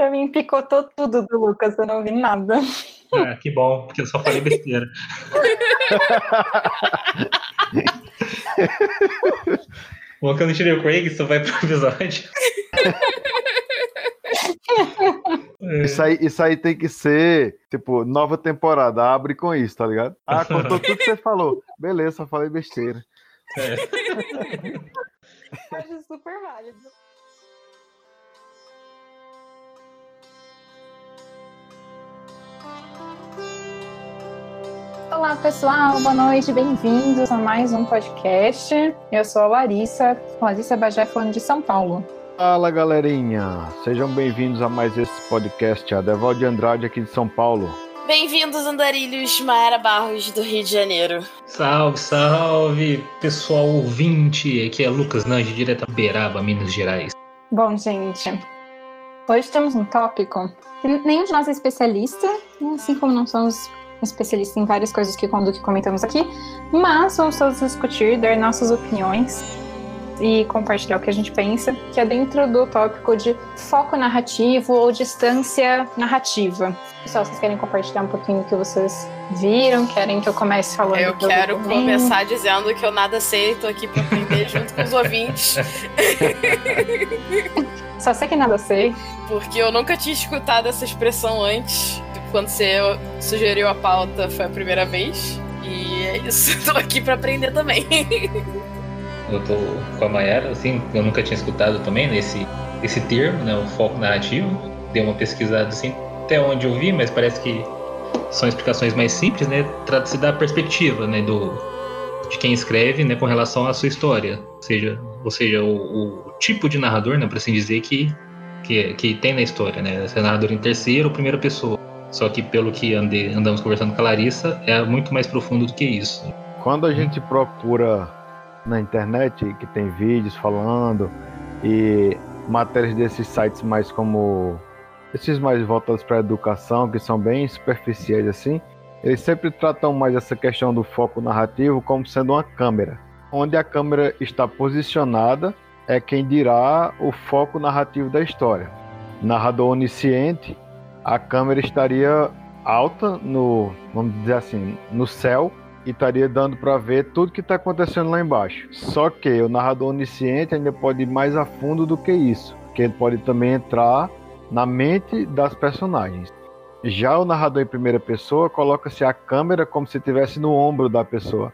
[0.00, 2.58] Pra mim picotou tudo do Lucas, eu não ouvi nada.
[3.12, 4.88] Ah, que bom, porque eu só falei besteira.
[10.22, 12.30] bom que eu não tirei o Craig, só vai pro episódio.
[15.84, 19.04] Isso aí, isso aí tem que ser, tipo, nova temporada.
[19.04, 20.16] Abre com isso, tá ligado?
[20.26, 21.62] Ah, contou tudo que você falou.
[21.78, 23.04] Beleza, só falei besteira.
[23.58, 23.74] É.
[25.76, 26.78] Acho super válido.
[35.12, 38.94] Olá pessoal, boa noite, bem-vindos a mais um podcast.
[39.10, 42.06] Eu sou a Larissa, Larissa Bajé, falando de São Paulo.
[42.36, 47.28] Fala galerinha, sejam bem-vindos a mais esse podcast, a Deval de Andrade aqui de São
[47.28, 47.68] Paulo.
[48.06, 51.24] Bem-vindos, andarilhos, Maera Barros, do Rio de Janeiro.
[51.44, 54.64] Salve, salve, pessoal ouvinte.
[54.66, 57.12] Aqui é Lucas Nange, direto a Beraba, Minas Gerais.
[57.50, 58.40] Bom, gente,
[59.28, 60.48] hoje temos um tópico
[60.80, 62.26] que nenhum de nós é especialista,
[62.74, 63.68] assim como não somos
[64.02, 66.26] especialistas em várias coisas que, quando que comentamos aqui,
[66.72, 69.42] mas vamos todos discutir, dar nossas opiniões
[70.20, 74.74] e compartilhar o que a gente pensa, que é dentro do tópico de foco narrativo
[74.74, 76.76] ou distância narrativa.
[77.02, 79.08] Pessoal, vocês querem compartilhar um pouquinho do que vocês
[79.40, 79.86] viram?
[79.86, 80.98] Querem que eu comece falando?
[81.00, 84.82] Eu do quero começar dizendo que eu nada sei, tô aqui pra aprender junto com
[84.82, 85.56] os ouvintes,
[87.98, 88.94] Só sei que nada sei.
[89.28, 92.02] porque eu nunca tinha escutado essa expressão antes.
[92.30, 92.78] Quando você
[93.20, 95.40] sugeriu a pauta foi a primeira vez.
[95.62, 97.86] E é isso, tô aqui pra aprender também.
[99.30, 99.54] Eu tô
[99.98, 102.46] com a Mayara, assim, eu nunca tinha escutado também nesse
[102.82, 104.48] esse termo, né, o foco narrativo.
[104.92, 107.64] Dei uma pesquisada assim, até onde eu vi, mas parece que
[108.30, 109.62] são explicações mais simples, né?
[109.86, 111.52] Trata-se da perspectiva, né, do
[112.30, 116.32] de quem escreve, né, com relação à sua história, ou seja, ou seja, o, o
[116.38, 118.14] tipo de narrador, né, para assim dizer que,
[118.62, 120.06] que que tem na história, né?
[120.06, 121.78] Se é narrador em terceira ou primeira pessoa.
[122.10, 125.84] Só que pelo que andamos conversando com a Larissa, é muito mais profundo do que
[125.84, 126.32] isso.
[126.62, 128.08] Quando a gente procura
[128.66, 131.10] na internet, que tem vídeos falando
[131.62, 132.16] e
[132.48, 134.58] matérias desses sites mais como
[135.14, 138.60] esses mais voltados para a educação, que são bem superficiais assim,
[139.02, 142.98] eles sempre tratam mais essa questão do foco narrativo como sendo uma câmera.
[143.32, 145.54] Onde a câmera está posicionada
[145.88, 148.70] é quem dirá o foco narrativo da história.
[149.22, 150.56] Narrador onisciente,
[151.04, 152.30] a câmera estaria
[152.64, 155.50] alta no, vamos dizer assim, no céu
[155.86, 158.68] e estaria dando para ver tudo que está acontecendo lá embaixo.
[158.72, 162.82] Só que o narrador onisciente ainda pode ir mais a fundo do que isso, que
[162.82, 164.10] ele pode também entrar
[164.50, 166.32] na mente das personagens.
[166.82, 171.04] Já o narrador em primeira pessoa coloca-se a câmera como se estivesse no ombro da
[171.04, 171.52] pessoa.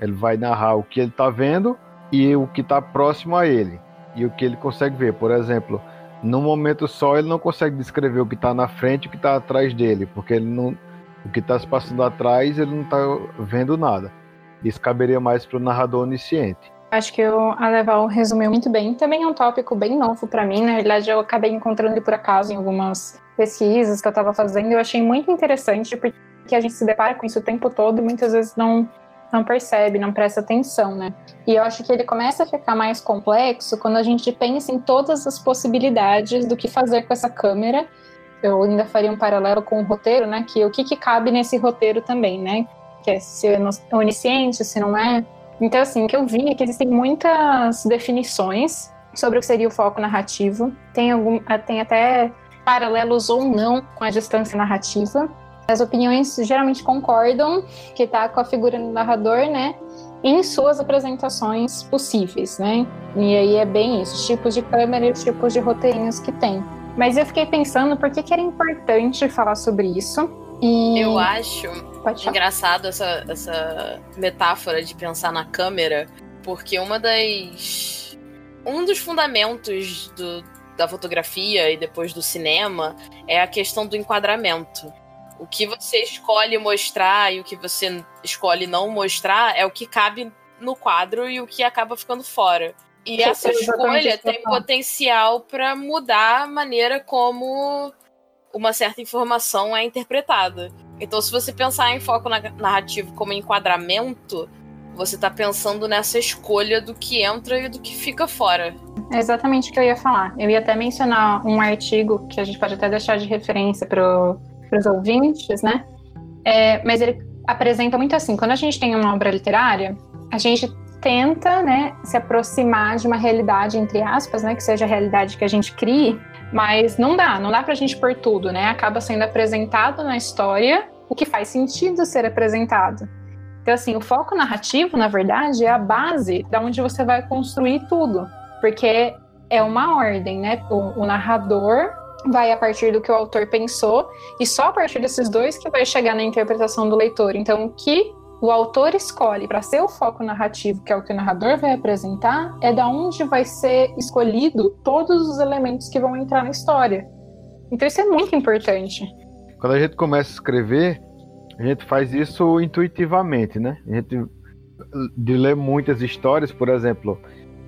[0.00, 1.76] Ele vai narrar o que ele está vendo
[2.12, 3.80] e o que está próximo a ele
[4.14, 5.14] e o que ele consegue ver.
[5.14, 5.80] Por exemplo,
[6.22, 9.16] num momento só ele não consegue descrever o que está na frente e o que
[9.16, 10.76] está atrás dele, porque ele não,
[11.24, 12.98] o que está se passando atrás ele não está
[13.38, 14.12] vendo nada.
[14.64, 16.72] Isso caberia mais para o narrador onisciente.
[16.90, 18.94] Acho que o Aleval resumiu muito bem.
[18.94, 20.62] Também é um tópico bem novo para mim.
[20.62, 24.70] Na realidade, eu acabei encontrando ele por acaso em algumas pesquisas que eu estava fazendo.
[24.72, 28.02] Eu achei muito interessante porque a gente se depara com isso o tempo todo e
[28.02, 28.88] muitas vezes não
[29.32, 31.12] não percebe, não presta atenção, né?
[31.46, 34.78] E eu acho que ele começa a ficar mais complexo quando a gente pensa em
[34.78, 37.86] todas as possibilidades do que fazer com essa câmera.
[38.42, 40.44] Eu ainda faria um paralelo com o roteiro, né?
[40.48, 42.66] Que o que, que cabe nesse roteiro também, né?
[43.02, 43.58] Que é se é
[43.92, 45.24] onisciente, se não é.
[45.60, 49.68] Então, assim, o que eu vi é que existem muitas definições sobre o que seria
[49.68, 50.72] o foco narrativo.
[50.92, 52.30] Tem, algum, tem até
[52.64, 55.28] paralelos ou não com a distância narrativa.
[55.68, 59.74] As opiniões geralmente concordam que está com a figura do narrador, né?
[60.22, 62.86] Em suas apresentações possíveis, né?
[63.16, 66.32] E aí é bem isso, os tipos de câmera e os tipos de roteirinhos que
[66.32, 66.62] tem.
[66.96, 70.30] Mas eu fiquei pensando por que, que era importante falar sobre isso.
[70.62, 76.06] E Eu acho engraçado essa, essa metáfora de pensar na câmera,
[76.42, 78.16] porque uma das.
[78.64, 80.42] Um dos fundamentos do,
[80.76, 82.96] da fotografia e depois do cinema
[83.28, 84.92] é a questão do enquadramento.
[85.38, 89.86] O que você escolhe mostrar e o que você escolhe não mostrar é o que
[89.86, 92.74] cabe no quadro e o que acaba ficando fora.
[93.04, 97.92] E Sim, essa escolha eu tem potencial para mudar a maneira como
[98.52, 100.72] uma certa informação é interpretada.
[100.98, 104.48] Então, se você pensar em foco na- narrativo como enquadramento,
[104.94, 108.74] você tá pensando nessa escolha do que entra e do que fica fora.
[109.12, 110.34] É exatamente o que eu ia falar.
[110.38, 114.34] Eu ia até mencionar um artigo que a gente pode até deixar de referência para
[114.76, 115.84] os ouvintes, né?
[116.44, 119.96] É, mas ele apresenta muito assim: quando a gente tem uma obra literária,
[120.32, 124.88] a gente tenta, né, se aproximar de uma realidade entre aspas, né, que seja a
[124.88, 126.18] realidade que a gente crie,
[126.52, 128.66] Mas não dá, não dá pra gente pôr tudo, né?
[128.68, 133.08] Acaba sendo apresentado na história o que faz sentido ser apresentado.
[133.62, 137.80] Então, assim, o foco narrativo, na verdade, é a base da onde você vai construir
[137.88, 138.28] tudo.
[138.60, 139.12] Porque
[139.50, 140.62] é uma ordem, né?
[140.70, 141.90] O, o narrador
[142.26, 144.08] vai a partir do que o autor pensou,
[144.40, 147.36] e só a partir desses dois que vai chegar na interpretação do leitor.
[147.36, 151.12] Então, o que o autor escolhe para ser o foco narrativo, que é o que
[151.12, 156.16] o narrador vai apresentar, é da onde vai ser escolhido todos os elementos que vão
[156.16, 157.08] entrar na história.
[157.70, 159.04] Então isso é muito importante.
[159.58, 161.00] Quando a gente começa a escrever,
[161.58, 163.78] a gente faz isso intuitivamente, né?
[163.88, 164.26] A gente
[165.16, 167.18] de ler muitas histórias, por exemplo,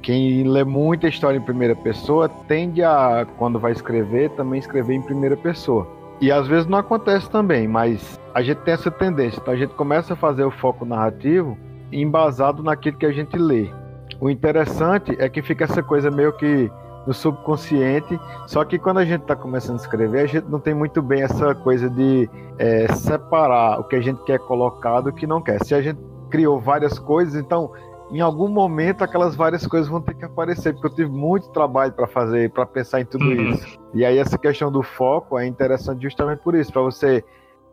[0.02, 5.02] quem lê muita história em primeira pessoa tende a, quando vai escrever, também escrever em
[5.02, 5.86] primeira pessoa.
[6.20, 9.38] E às vezes não acontece também, mas a gente tem essa tendência.
[9.40, 11.56] Então a gente começa a fazer o foco narrativo
[11.92, 13.70] embasado naquilo que a gente lê.
[14.20, 16.70] O interessante é que fica essa coisa meio que
[17.06, 20.74] no subconsciente, só que quando a gente está começando a escrever, a gente não tem
[20.74, 22.28] muito bem essa coisa de
[22.58, 25.64] é, separar o que a gente quer colocar do que não quer.
[25.64, 25.98] Se a gente
[26.28, 27.72] criou várias coisas, então
[28.10, 31.92] em algum momento aquelas várias coisas vão ter que aparecer, porque eu tive muito trabalho
[31.92, 33.50] para fazer, para pensar em tudo uhum.
[33.50, 33.78] isso.
[33.94, 37.24] E aí essa questão do foco é interessante justamente por isso, para você,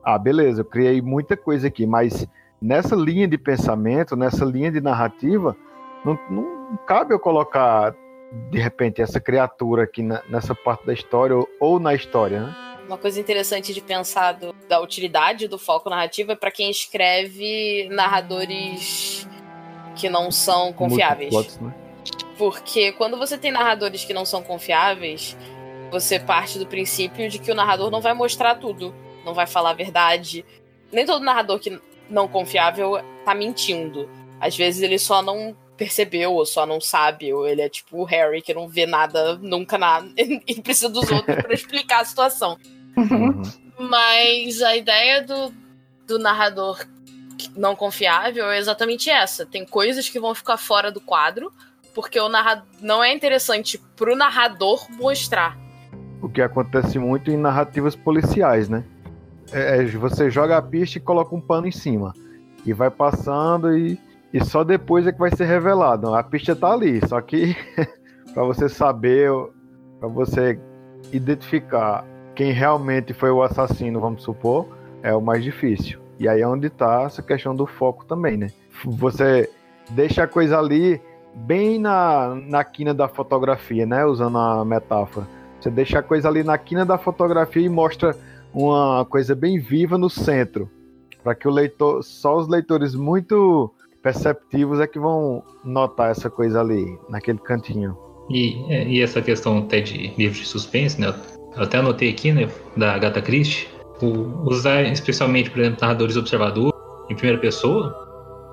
[0.03, 2.27] ah, beleza, eu criei muita coisa aqui, mas
[2.61, 5.55] nessa linha de pensamento, nessa linha de narrativa,
[6.03, 7.95] não, não cabe eu colocar
[8.49, 12.55] de repente essa criatura aqui na, nessa parte da história ou, ou, na história, né?
[12.85, 17.87] Uma coisa interessante de pensar do, da utilidade do foco narrativo é para quem escreve
[17.89, 19.27] narradores
[19.95, 21.29] que não são confiáveis.
[21.29, 21.73] Plots, né?
[22.37, 25.35] Porque quando você tem narradores que não são confiáveis,
[25.89, 28.93] você parte do princípio de que o narrador não vai mostrar tudo,
[29.23, 30.45] não vai falar a verdade.
[30.91, 34.09] Nem todo narrador que não confiável tá mentindo.
[34.39, 38.05] Às vezes ele só não percebeu, ou só não sabe, ou ele é tipo o
[38.05, 42.57] Harry que não vê nada, nunca nada, e precisa dos outros para explicar a situação.
[42.95, 43.41] Uhum.
[43.77, 45.53] Mas a ideia do,
[46.07, 46.85] do narrador
[47.55, 49.45] não confiável é exatamente essa.
[49.45, 51.51] Tem coisas que vão ficar fora do quadro,
[51.93, 55.57] porque o narrador não é interessante pro narrador mostrar.
[56.21, 58.83] O que acontece muito em narrativas policiais, né?
[59.51, 62.13] É, é, você joga a pista e coloca um pano em cima.
[62.65, 63.99] E vai passando e,
[64.33, 66.13] e só depois é que vai ser revelado.
[66.13, 67.55] A pista tá ali, só que
[68.33, 69.31] para você saber,
[69.99, 70.59] para você
[71.13, 72.03] identificar
[72.35, 74.67] quem realmente foi o assassino, vamos supor,
[75.01, 76.04] é o mais difícil.
[76.19, 78.51] E aí é onde está essa questão do foco também, né?
[78.85, 79.49] Você
[79.89, 81.01] deixa a coisa ali
[81.35, 84.05] bem na, na quina da fotografia, né?
[84.05, 85.27] Usando a metáfora.
[85.59, 88.15] Você deixa a coisa ali na quina da fotografia e mostra
[88.53, 90.69] uma coisa bem viva no centro.
[91.23, 96.61] Para que o leitor, só os leitores muito perceptivos é que vão notar essa coisa
[96.61, 97.97] ali, naquele cantinho.
[98.29, 101.13] E, e essa questão até de livro de suspense, né?
[101.55, 102.47] Eu até anotei aqui, né?
[102.77, 106.73] Da Agatha Christie usar especialmente, por exemplo, narradores observadores
[107.09, 107.91] em primeira pessoa,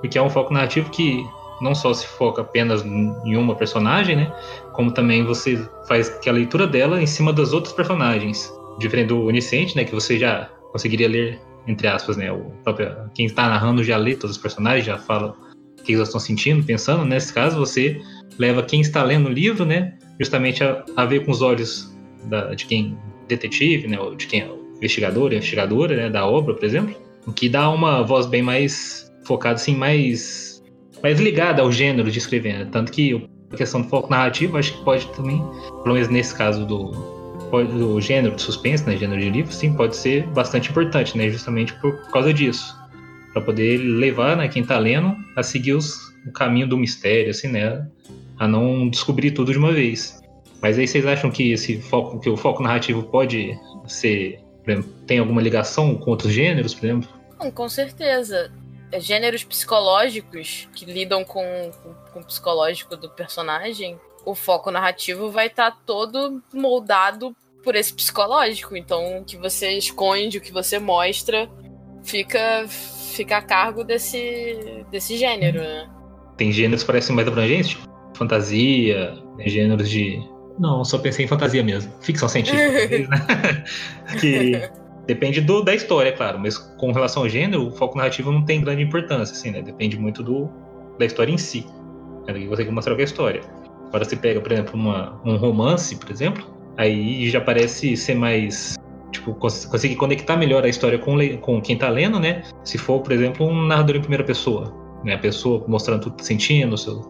[0.00, 1.24] porque é um foco narrativo que
[1.60, 4.32] não só se foca apenas em uma personagem, né,
[4.72, 5.56] como também você
[5.86, 9.94] faz que a leitura dela em cima das outras personagens, diferente do onisciente, né, que
[9.94, 14.36] você já conseguiria ler entre aspas, né, o próprio quem está narrando já lê todos
[14.36, 15.36] os personagens, já fala
[15.78, 17.04] o que eles estão sentindo, pensando.
[17.04, 18.00] Nesse caso, você
[18.38, 21.94] leva quem está lendo o livro, né, justamente a, a ver com os olhos
[22.24, 22.96] da, de quem
[23.28, 24.42] detetive, né, ou de quem
[24.82, 26.94] investigador, investigadora né, da obra, por exemplo,
[27.26, 30.62] o que dá uma voz bem mais focada, assim, mais,
[31.02, 32.58] mais ligada ao gênero de escrever.
[32.58, 32.68] Né?
[32.70, 35.38] Tanto que a questão do foco narrativo, acho que pode também,
[35.82, 36.90] pelo menos nesse caso do,
[37.50, 41.72] do gênero de suspense, né, gênero de livro, sim, pode ser bastante importante, né, justamente
[41.74, 42.76] por causa disso,
[43.32, 47.48] para poder levar, né, quem está lendo a seguir os, o caminho do mistério, assim,
[47.48, 47.86] né,
[48.38, 50.20] a não descobrir tudo de uma vez.
[50.60, 53.52] Mas aí vocês acham que esse foco, que o foco narrativo pode
[53.86, 54.38] ser
[55.06, 57.08] tem alguma ligação com outros gêneros, por exemplo?
[57.50, 58.52] com certeza.
[58.90, 65.30] É, gêneros psicológicos que lidam com, com, com o psicológico do personagem, o foco narrativo
[65.30, 68.76] vai estar tá todo moldado por esse psicológico.
[68.76, 71.48] Então, o que você esconde, o que você mostra,
[72.04, 75.90] fica, fica a cargo desse, desse gênero, né?
[76.36, 80.22] Tem gêneros que parecem mais abrangentes, tipo fantasia, gêneros de
[80.58, 81.92] não, só pensei em fantasia mesmo.
[82.00, 83.08] Ficção científica.
[83.08, 83.64] né?
[84.20, 84.70] que
[85.06, 88.44] depende do, da história, é claro, mas com relação ao gênero, o foco narrativo não
[88.44, 89.62] tem grande importância, assim, né?
[89.62, 90.48] Depende muito do,
[90.98, 91.66] da história em si.
[92.26, 92.34] Né?
[92.34, 93.40] Que você quer mostrar com a história.
[93.88, 98.76] Agora você pega, por exemplo, uma, um romance, por exemplo, aí já parece ser mais.
[99.10, 102.42] Tipo, cons conseguir conectar melhor a história com, com quem tá lendo, né?
[102.64, 104.72] Se for, por exemplo, um narrador em primeira pessoa.
[105.04, 105.14] Né?
[105.14, 107.02] A pessoa mostrando tudo que tá sentindo, seu,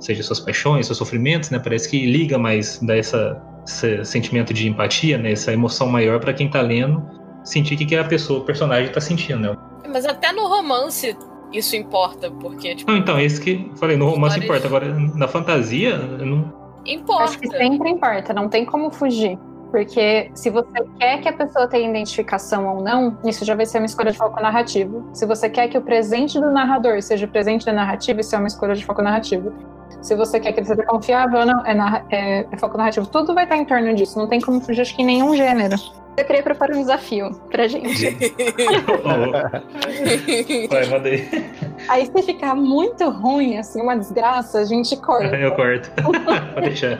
[0.00, 1.58] seja suas paixões, seus sofrimentos, né?
[1.58, 5.32] Parece que liga mais, dá essa esse sentimento de empatia, né?
[5.32, 7.02] Essa emoção maior para quem tá lendo,
[7.44, 9.56] sentir o que, que a pessoa, o personagem tá sentindo, né?
[9.92, 11.16] Mas até no romance
[11.52, 12.90] isso importa, porque, tipo.
[12.90, 14.66] Não, então, esse que falei, no romance importa.
[14.66, 16.52] Agora, na fantasia, não.
[16.84, 17.24] Importa.
[17.24, 19.38] Acho que sempre importa, não tem como fugir.
[19.70, 23.78] Porque se você quer que a pessoa tenha identificação ou não, isso já vai ser
[23.78, 25.08] uma escolha de foco narrativo.
[25.12, 28.38] Se você quer que o presente do narrador seja o presente da narrativa, isso é
[28.38, 29.52] uma escolha de foco narrativo.
[30.02, 33.06] Se você quer que ele seja confiável ou não, é, é, é, foco narrativo.
[33.06, 34.18] Tudo vai estar em torno disso.
[34.18, 35.76] Não tem como fugir, acho que em nenhum gênero.
[36.16, 38.16] Eu queria preparar um desafio pra gente.
[40.70, 41.28] Vai, manda aí.
[41.88, 45.36] Aí se ficar muito ruim, assim, uma desgraça, a gente corta.
[45.36, 45.90] Eu corto.
[46.54, 46.98] Pode deixar.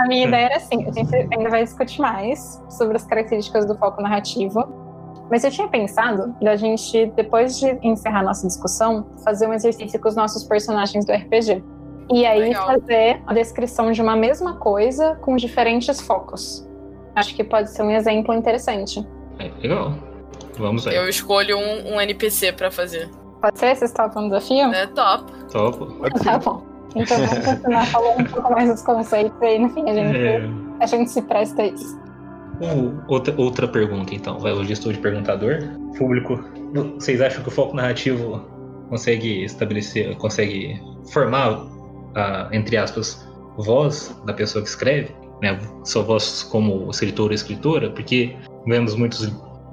[0.00, 3.76] A minha ideia era assim, a gente ainda vai discutir mais sobre as características do
[3.76, 4.66] foco narrativo,
[5.30, 10.08] mas eu tinha pensado da gente, depois de encerrar nossa discussão, fazer um exercício com
[10.08, 11.62] os nossos personagens do RPG.
[12.12, 12.66] E aí Legal.
[12.66, 16.66] fazer a descrição de uma mesma coisa com diferentes focos.
[17.14, 19.06] Acho que pode ser um exemplo interessante.
[19.38, 19.94] É, legal.
[20.58, 20.96] Vamos aí.
[20.96, 23.08] Eu escolho um, um NPC para fazer.
[23.40, 23.76] Pode ser?
[23.76, 24.72] Vocês topam o desafio?
[24.72, 25.32] É top.
[25.52, 25.86] Topo.
[26.24, 26.69] Tá bom.
[26.94, 30.48] Então vamos continuar falando um pouco mais dos conceitos e enfim, a gente, é...
[30.80, 31.98] a gente se presta a isso.
[33.08, 34.38] outra, outra pergunta, então.
[34.38, 35.58] Vai, hoje estou de perguntador.
[35.96, 36.42] Público,
[36.94, 38.44] vocês acham que o foco narrativo
[38.88, 40.80] consegue estabelecer, consegue
[41.12, 41.64] formar,
[42.14, 45.14] a, entre aspas, voz da pessoa que escreve?
[45.42, 47.90] Né, sua voz como escritor ou escritora?
[47.90, 49.32] Porque vemos muitos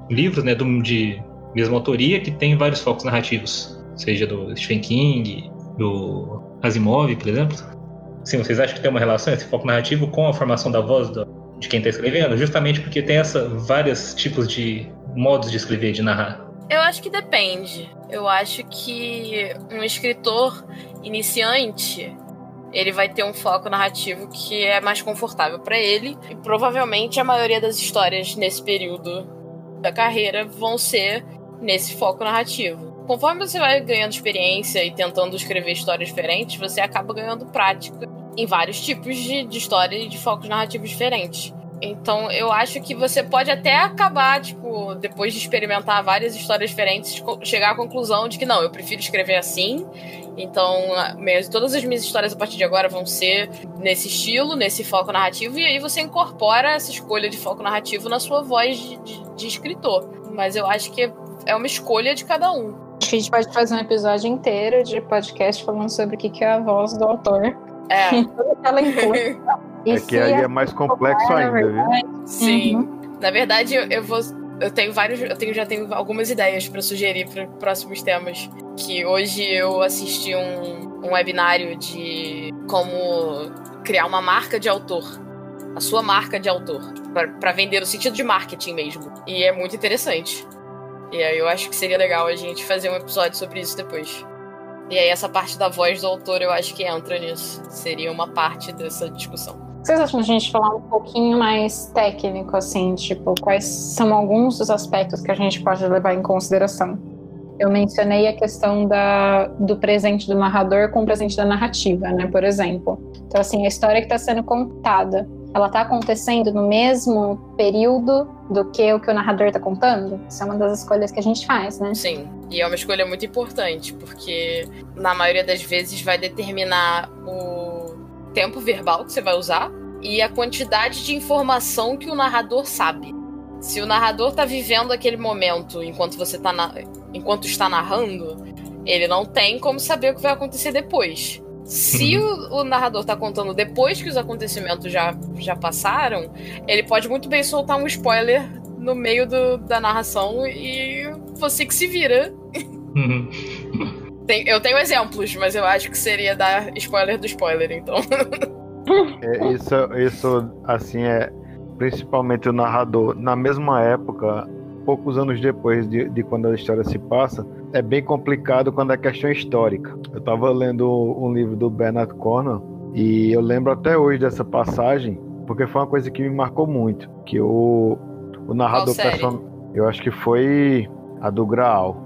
[0.09, 1.21] livros né, de
[1.53, 7.57] mesma autoria que tem vários focos narrativos, seja do Stephen King, do Asimov, por exemplo.
[8.23, 11.09] Sim, vocês acham que tem uma relação esse foco narrativo com a formação da voz
[11.09, 11.25] do,
[11.59, 12.37] de quem está escrevendo?
[12.37, 16.45] Justamente porque tem essa vários tipos de modos de escrever, de narrar.
[16.69, 17.89] Eu acho que depende.
[18.09, 20.65] Eu acho que um escritor
[21.03, 22.15] iniciante
[22.73, 27.23] ele vai ter um foco narrativo que é mais confortável para ele e provavelmente a
[27.23, 29.25] maioria das histórias nesse período
[29.81, 31.23] da carreira vão ser
[31.61, 37.13] nesse foco narrativo conforme você vai ganhando experiência e tentando escrever histórias diferentes, você acaba
[37.13, 41.53] ganhando prática em vários tipos de, de história e de focos narrativos diferentes.
[41.81, 47.23] Então, eu acho que você pode até acabar, tipo, depois de experimentar várias histórias diferentes,
[47.43, 49.85] chegar à conclusão de que não, eu prefiro escrever assim.
[50.35, 50.75] Então,
[51.17, 53.49] mesmo, todas as minhas histórias a partir de agora vão ser
[53.79, 58.19] nesse estilo, nesse foco narrativo, e aí você incorpora essa escolha de foco narrativo na
[58.19, 60.09] sua voz de, de, de escritor.
[60.31, 61.11] Mas eu acho que
[61.45, 62.86] é uma escolha de cada um.
[63.01, 66.43] Acho que a gente pode fazer um episódio inteiro de podcast falando sobre o que
[66.43, 67.55] é a voz do autor.
[67.89, 68.09] É.
[68.63, 71.83] ela é que aí é mais complexo ainda, viu?
[72.25, 72.75] Sim.
[72.75, 73.17] Uhum.
[73.21, 74.19] Na verdade, eu, eu, vou.
[74.59, 75.21] Eu tenho vários.
[75.21, 78.49] Eu tenho, já tenho algumas ideias para sugerir para próximos temas.
[78.75, 83.51] Que hoje eu assisti um, um webinário de como
[83.83, 85.03] criar uma marca de autor.
[85.75, 86.81] A sua marca de autor.
[87.39, 89.11] para vender no sentido de marketing mesmo.
[89.25, 90.45] E é muito interessante.
[91.11, 94.25] E aí eu acho que seria legal a gente fazer um episódio sobre isso depois.
[94.89, 97.61] E aí essa parte da voz do autor eu acho que entra nisso.
[97.69, 99.67] Seria uma parte dessa discussão.
[99.83, 104.69] Vocês acham a gente falar um pouquinho mais técnico, assim, tipo, quais são alguns dos
[104.69, 106.99] aspectos que a gente pode levar em consideração?
[107.57, 112.27] Eu mencionei a questão da, do presente do narrador com o presente da narrativa, né,
[112.27, 112.99] por exemplo.
[113.25, 118.65] Então, assim, a história que está sendo contada ela está acontecendo no mesmo período do
[118.71, 120.19] que o que o narrador está contando?
[120.29, 121.93] Isso é uma das escolhas que a gente faz, né?
[121.93, 127.95] Sim, e é uma escolha muito importante, porque na maioria das vezes vai determinar o
[128.33, 133.15] tempo verbal que você vai usar e a quantidade de informação que o narrador sabe.
[133.59, 136.71] Se o narrador está vivendo aquele momento enquanto você tá na...
[137.13, 138.37] enquanto está narrando,
[138.85, 141.41] ele não tem como saber o que vai acontecer depois.
[141.67, 146.31] Se o, o, narrador tá contando depois que os acontecimentos já, já passaram,
[146.65, 151.75] ele pode muito bem soltar um spoiler no meio do, da narração e você que
[151.75, 152.33] se vira.
[152.95, 153.29] Uhum.
[154.25, 157.97] Tem, eu tenho exemplos, mas eu acho que seria dar spoiler do spoiler, então.
[159.21, 161.29] É, isso, isso, assim, é
[161.77, 163.13] principalmente o narrador.
[163.19, 164.47] Na mesma época,
[164.87, 168.97] poucos anos depois de, de, quando a história se passa, é bem complicado quando é
[168.97, 169.93] questão histórica.
[170.13, 172.63] Eu estava lendo um livro do Bernard Cornwell
[172.93, 177.09] e eu lembro até hoje dessa passagem, porque foi uma coisa que me marcou muito,
[177.25, 177.97] que o,
[178.47, 179.41] o narrador person...
[179.73, 180.89] eu acho que foi
[181.19, 181.97] a do Graal.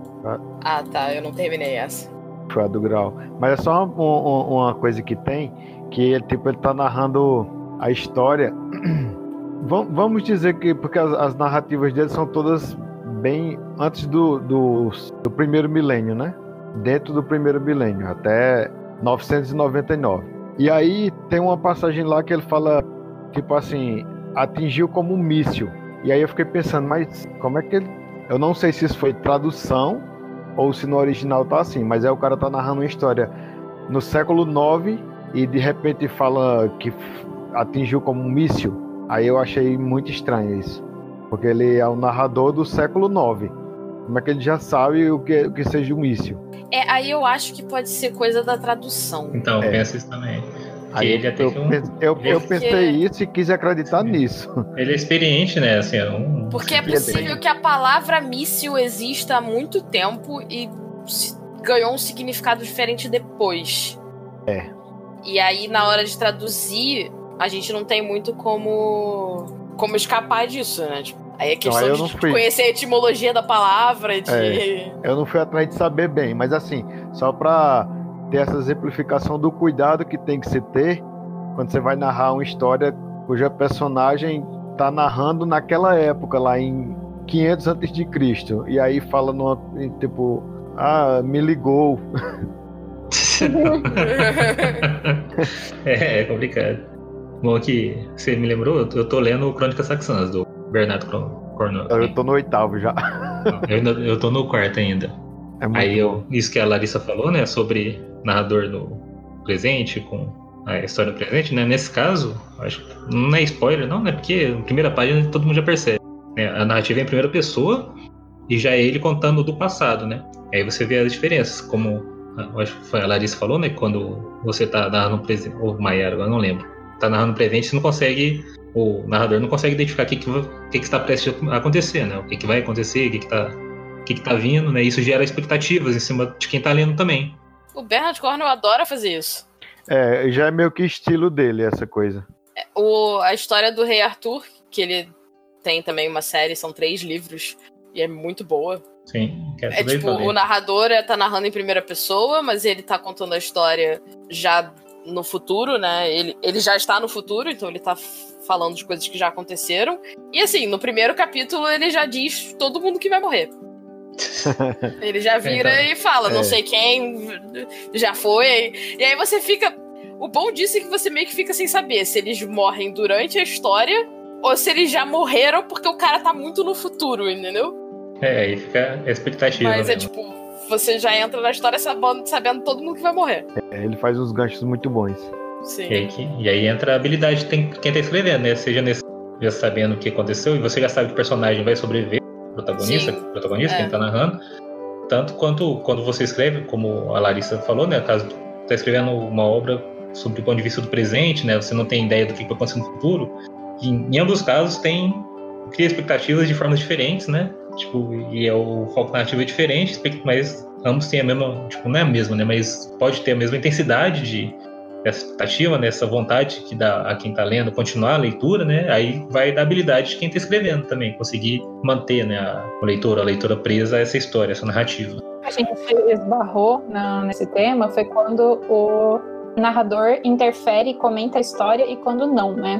[0.66, 2.10] Ah, tá, eu não terminei essa.
[2.50, 3.14] Foi a do Graal.
[3.40, 5.54] Mas é só uma, uma coisa que tem,
[5.92, 7.48] que ele, tipo, ele tá narrando
[7.80, 8.52] a história
[9.62, 12.78] vamos dizer que porque as, as, narrativas dele são todas
[13.22, 14.92] bem antes do, do,
[15.24, 16.34] do, primeiro milênio, né?
[16.84, 20.26] Dentro do primeiro milênio, até 999.
[20.58, 22.84] E aí tem uma passagem lá que ele fala
[23.32, 25.70] tipo assim, atingiu como um míssil.
[26.04, 27.90] E aí eu fiquei pensando, mas como é que ele.
[28.30, 30.02] Eu não sei se isso foi tradução
[30.58, 33.30] ou se no original tá assim, mas é o cara tá narrando uma história
[33.90, 35.00] no século IX
[35.34, 36.94] e de repente fala que
[37.54, 38.91] atingiu como um míssil.
[39.12, 40.82] Aí eu achei muito estranho isso.
[41.30, 43.52] Porque ele é o narrador do século IX.
[44.06, 46.38] Como é que ele já sabe o que, o que seja um míssil?
[46.72, 49.30] É, aí eu acho que pode ser coisa da tradução.
[49.34, 49.70] Então, É.
[49.70, 50.42] pensa isso também.
[50.94, 54.50] Aí ele eu, que um- eu, eu Porque- pensei isso e quis acreditar nisso.
[54.76, 55.78] Ele é experiente, né?
[55.78, 56.50] Assim, é um...
[56.50, 60.70] Porque é possível que a palavra míssil exista há muito tempo e
[61.64, 63.98] ganhou um significado diferente depois.
[64.46, 64.66] É.
[65.24, 67.10] E aí, na hora de traduzir,
[67.42, 71.02] a gente não tem muito como, como escapar disso, né?
[71.02, 72.30] Tipo, aí é questão eu de não tipo, fui.
[72.30, 74.30] conhecer a etimologia da palavra, de.
[74.30, 74.94] É.
[75.04, 77.88] Eu não fui atrás de saber bem, mas assim, só pra
[78.30, 81.04] ter essa exemplificação do cuidado que tem que se ter
[81.56, 82.96] quando você vai narrar uma história
[83.26, 84.46] cuja personagem
[84.78, 86.96] tá narrando naquela época, lá em
[87.26, 89.34] 500 antes de Cristo, e aí fala
[89.78, 90.44] em, tipo,
[90.78, 92.00] ah, me ligou.
[95.86, 96.91] é, é complicado.
[97.42, 98.88] Bom, aqui, você me lembrou?
[98.94, 101.08] Eu tô- lendo Crônicas Saxãs, do Bernardo
[101.58, 101.88] Cornell.
[101.90, 102.94] Eu tô no oitavo já.
[103.68, 105.12] Eu, ainda, eu tô no quarto ainda.
[105.60, 109.02] É Aí eu, isso que a Larissa falou, né, sobre narrador no
[109.44, 110.32] presente, com
[110.68, 111.66] a história do presente, né?
[111.66, 114.12] Nesse caso, acho que não é spoiler, não, né?
[114.12, 116.00] Porque na primeira página todo mundo já percebe.
[116.38, 117.94] né, A narrativa é em primeira pessoa
[118.48, 120.24] e já é ele contando do passado, né?
[120.54, 122.04] Aí você vê as diferenças, como
[122.58, 123.70] acho que foi a Larissa falou, né?
[123.70, 126.66] Quando você tá narrando o presente, ou Maiara, agora não lembro.
[127.02, 130.32] Tá narrando o presente, você não consegue, o narrador não consegue identificar o que, que,
[130.72, 132.18] que, que está prestes a acontecer, né?
[132.20, 133.50] O que, que vai acontecer, o que, que tá
[134.00, 134.82] o que, que tá vindo, né?
[134.82, 137.36] Isso gera expectativas em cima de quem tá lendo também.
[137.76, 139.48] o Bernard Cornwell adora fazer isso.
[139.88, 142.26] É, já é meio que estilo dele essa coisa.
[142.76, 145.10] O, a história do Rei Arthur, que ele
[145.64, 147.58] tem também uma série, são três livros,
[147.94, 148.82] e é muito boa.
[149.06, 150.28] Sim, quero É saber tipo, também.
[150.28, 154.72] o narrador é, tá narrando em primeira pessoa, mas ele tá contando a história já
[155.06, 156.12] no futuro, né?
[156.12, 159.28] Ele, ele já está no futuro, então ele tá f- falando de coisas que já
[159.28, 160.00] aconteceram.
[160.32, 163.50] E assim, no primeiro capítulo ele já diz todo mundo que vai morrer.
[165.02, 166.44] Ele já vira Então, e fala, não é.
[166.44, 167.30] sei quem
[167.94, 168.74] já foi.
[169.00, 169.74] E aí você fica.
[170.20, 173.40] O bom disso é que você meio que fica sem saber se eles morrem durante
[173.40, 174.08] a história
[174.44, 177.74] ou se eles já morreram porque o cara tá muito no futuro, entendeu?
[178.22, 179.70] É, aí fica a expectativa.
[179.70, 179.94] Mas né?
[179.94, 180.22] é tipo,
[180.72, 183.46] você já entra na história sabendo, sabendo todo mundo que vai morrer.
[183.72, 185.18] É, ele faz uns ganchos muito bons.
[185.64, 185.88] Sim.
[185.90, 188.56] E aí, que- e aí entra a habilidade de quem tá escrevendo, né?
[188.56, 189.04] Seja nesse,
[189.42, 192.22] já sabendo o que aconteceu e você já sabe que o personagem vai sobreviver,
[192.56, 193.22] protagonista, Sim.
[193.32, 193.82] protagonista, É.
[193.82, 194.40] quem tá narrando.
[195.10, 198.00] Tanto quanto quando você escreve, como a Larissa falou, né?
[198.00, 198.26] Caso
[198.68, 201.58] tá escrevendo uma obra sobre o ponto de vista do presente, né?
[201.62, 203.30] Você não tem ideia do que vai acontecer no futuro.
[203.82, 205.14] E, em ambos os casos tem
[205.72, 207.50] cria expectativas de formas diferentes, né?
[207.76, 212.00] Tipo, e é o foco narrativo é diferente, mas ambos têm a mesma, tipo, não
[212.00, 212.44] é a mesma, né?
[212.44, 214.56] Mas pode ter a mesma intensidade de
[215.04, 215.88] essa expectativa, né?
[215.88, 218.88] Essa vontade que dá a quem tá lendo continuar a leitura, né?
[218.92, 223.20] Aí vai da habilidade de quem tá escrevendo também, conseguir manter, né, a, o leitor,
[223.20, 225.20] a leitora presa a essa história, essa narrativa.
[225.44, 225.72] A gente
[226.12, 229.20] esbarrou na- nesse tema foi quando o
[229.58, 232.80] narrador interfere comenta a história e quando não, né?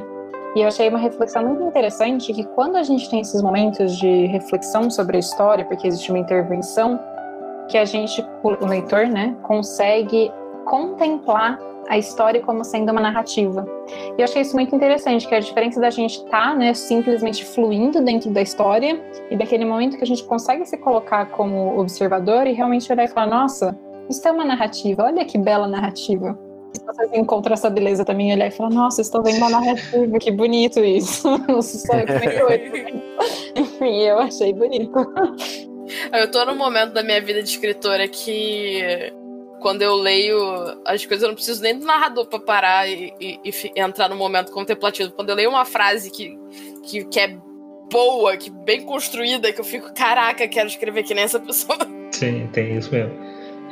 [0.54, 4.26] E eu achei uma reflexão muito interessante que quando a gente tem esses momentos de
[4.26, 7.00] reflexão sobre a história, porque existe uma intervenção,
[7.68, 10.30] que a gente, o leitor, né, consegue
[10.66, 13.66] contemplar a história como sendo uma narrativa.
[14.16, 18.02] E eu achei isso muito interessante, que a diferença da gente estar, né, simplesmente fluindo
[18.02, 22.52] dentro da história e daquele momento que a gente consegue se colocar como observador e
[22.52, 26.38] realmente olhar e falar: nossa, isso é uma narrativa, olha que bela narrativa.
[26.72, 30.30] Se vocês encontram essa beleza também, olhar e falar: nossa, estou vendo uma narrativa, que
[30.30, 31.28] bonito isso.
[33.56, 34.92] Enfim, eu achei bonito.
[36.10, 39.12] Eu tô num momento da minha vida de escritora que
[39.60, 40.38] quando eu leio
[40.86, 44.16] as coisas, eu não preciso nem do narrador pra parar e, e- e entrar no
[44.16, 45.12] momento contemplativo.
[45.12, 46.38] Quando eu leio uma frase que,
[46.84, 47.36] que, que é
[47.92, 51.76] boa, que bem construída, que eu fico, caraca, quero escrever que nem essa pessoa.
[52.12, 53.12] Sim, tem isso mesmo.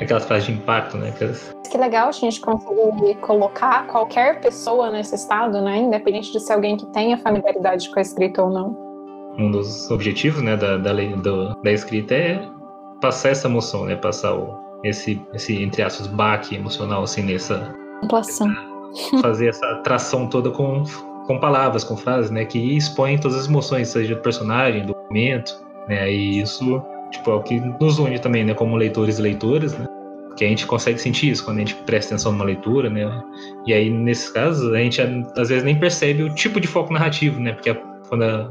[0.00, 1.10] Aquelas frases de impacto, né?
[1.10, 1.54] Aquelas...
[1.70, 5.78] Que legal a gente conseguir colocar qualquer pessoa nesse estado, né?
[5.78, 8.76] Independente de ser alguém que tenha familiaridade com a escrita ou não.
[9.38, 12.42] Um dos objetivos, né, da, da, lei- do- da escrita é
[13.00, 13.94] passar essa emoção, né?
[13.94, 17.72] Passar o, esse, esse, entre aspas, baque emocional, assim, nessa...
[18.00, 18.48] Contemplação.
[19.22, 20.82] fazer essa tração toda com,
[21.26, 22.44] com palavras, com frases, né?
[22.44, 25.54] Que expõem todas as emoções, seja do personagem, do momento,
[25.88, 26.10] né?
[26.10, 26.82] E isso,
[27.12, 28.52] tipo, é o que nos une também, né?
[28.54, 29.86] Como leitores e leitoras, né?
[30.40, 33.07] Que a gente consegue sentir isso quando a gente presta atenção numa leitura, né?
[33.66, 34.98] E aí, nesses casos, a gente
[35.37, 37.53] às vezes nem percebe o tipo de foco narrativo, né?
[37.53, 37.74] Porque
[38.09, 38.50] quando a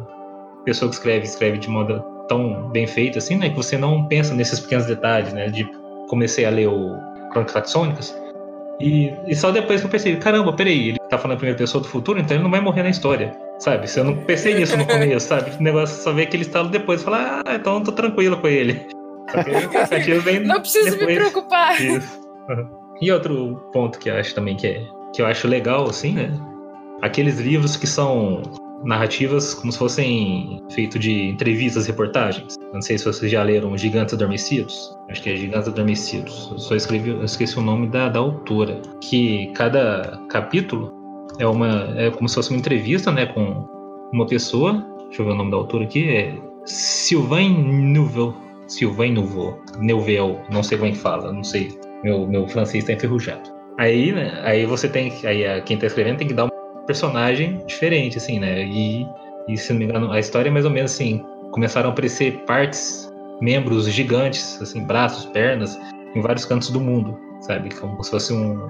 [0.63, 3.49] pessoa que escreve, escreve de modo tão bem feito assim, né?
[3.49, 5.47] Que você não pensa nesses pequenos detalhes, né?
[5.47, 5.67] De
[6.07, 6.95] comecei a ler o
[7.31, 8.15] Crônicas Saxônicas,
[8.79, 11.81] e, e, só depois que eu pensei, caramba, peraí, ele tá falando a primeira pessoa
[11.81, 13.89] do futuro, então ele não vai morrer na história, sabe?
[13.89, 15.51] Se eu não pensei nisso no começo, sabe?
[15.59, 18.47] O negócio só vê aquele estalo depois e fala, ah, então eu tô tranquilo com
[18.47, 18.87] ele.
[20.21, 21.07] Vem não preciso depois.
[21.07, 21.81] me preocupar.
[21.81, 22.19] Isso.
[23.01, 26.31] E outro ponto que eu acho também que, é, que eu acho legal, assim, né?
[27.01, 28.41] Aqueles livros que são
[28.83, 32.55] narrativas como se fossem feito de entrevistas, reportagens.
[32.73, 34.97] Não sei se vocês já leram Gigantes Adormecidos.
[35.09, 36.49] Acho que é Gigantes Adormecidos.
[36.51, 38.81] Eu só escrevi, eu esqueci o nome da, da autora.
[39.01, 40.93] Que cada capítulo
[41.39, 43.67] é uma é como se fosse uma entrevista, né, com
[44.13, 44.85] uma pessoa.
[45.07, 46.09] Deixa eu ver o nome da autora aqui.
[46.09, 47.53] É Sylvain
[47.93, 48.35] Nouveau.
[48.69, 49.61] Sylvain Nouveau.
[49.79, 50.39] Neuvel.
[50.49, 51.33] Não sei como é que fala.
[51.33, 51.77] Não sei.
[52.03, 53.49] Meu, meu francês está enferrujado.
[53.77, 56.49] Aí, né, aí você tem aí quem está escrevendo tem que dar
[56.85, 58.65] personagem diferente, assim, né?
[58.65, 59.07] E,
[59.47, 62.39] e se não me engano, a história é mais ou menos assim: começaram a aparecer
[62.45, 65.79] partes, membros gigantes, assim, braços, pernas,
[66.15, 67.69] em vários cantos do mundo, sabe?
[67.75, 68.69] Como se fosse um,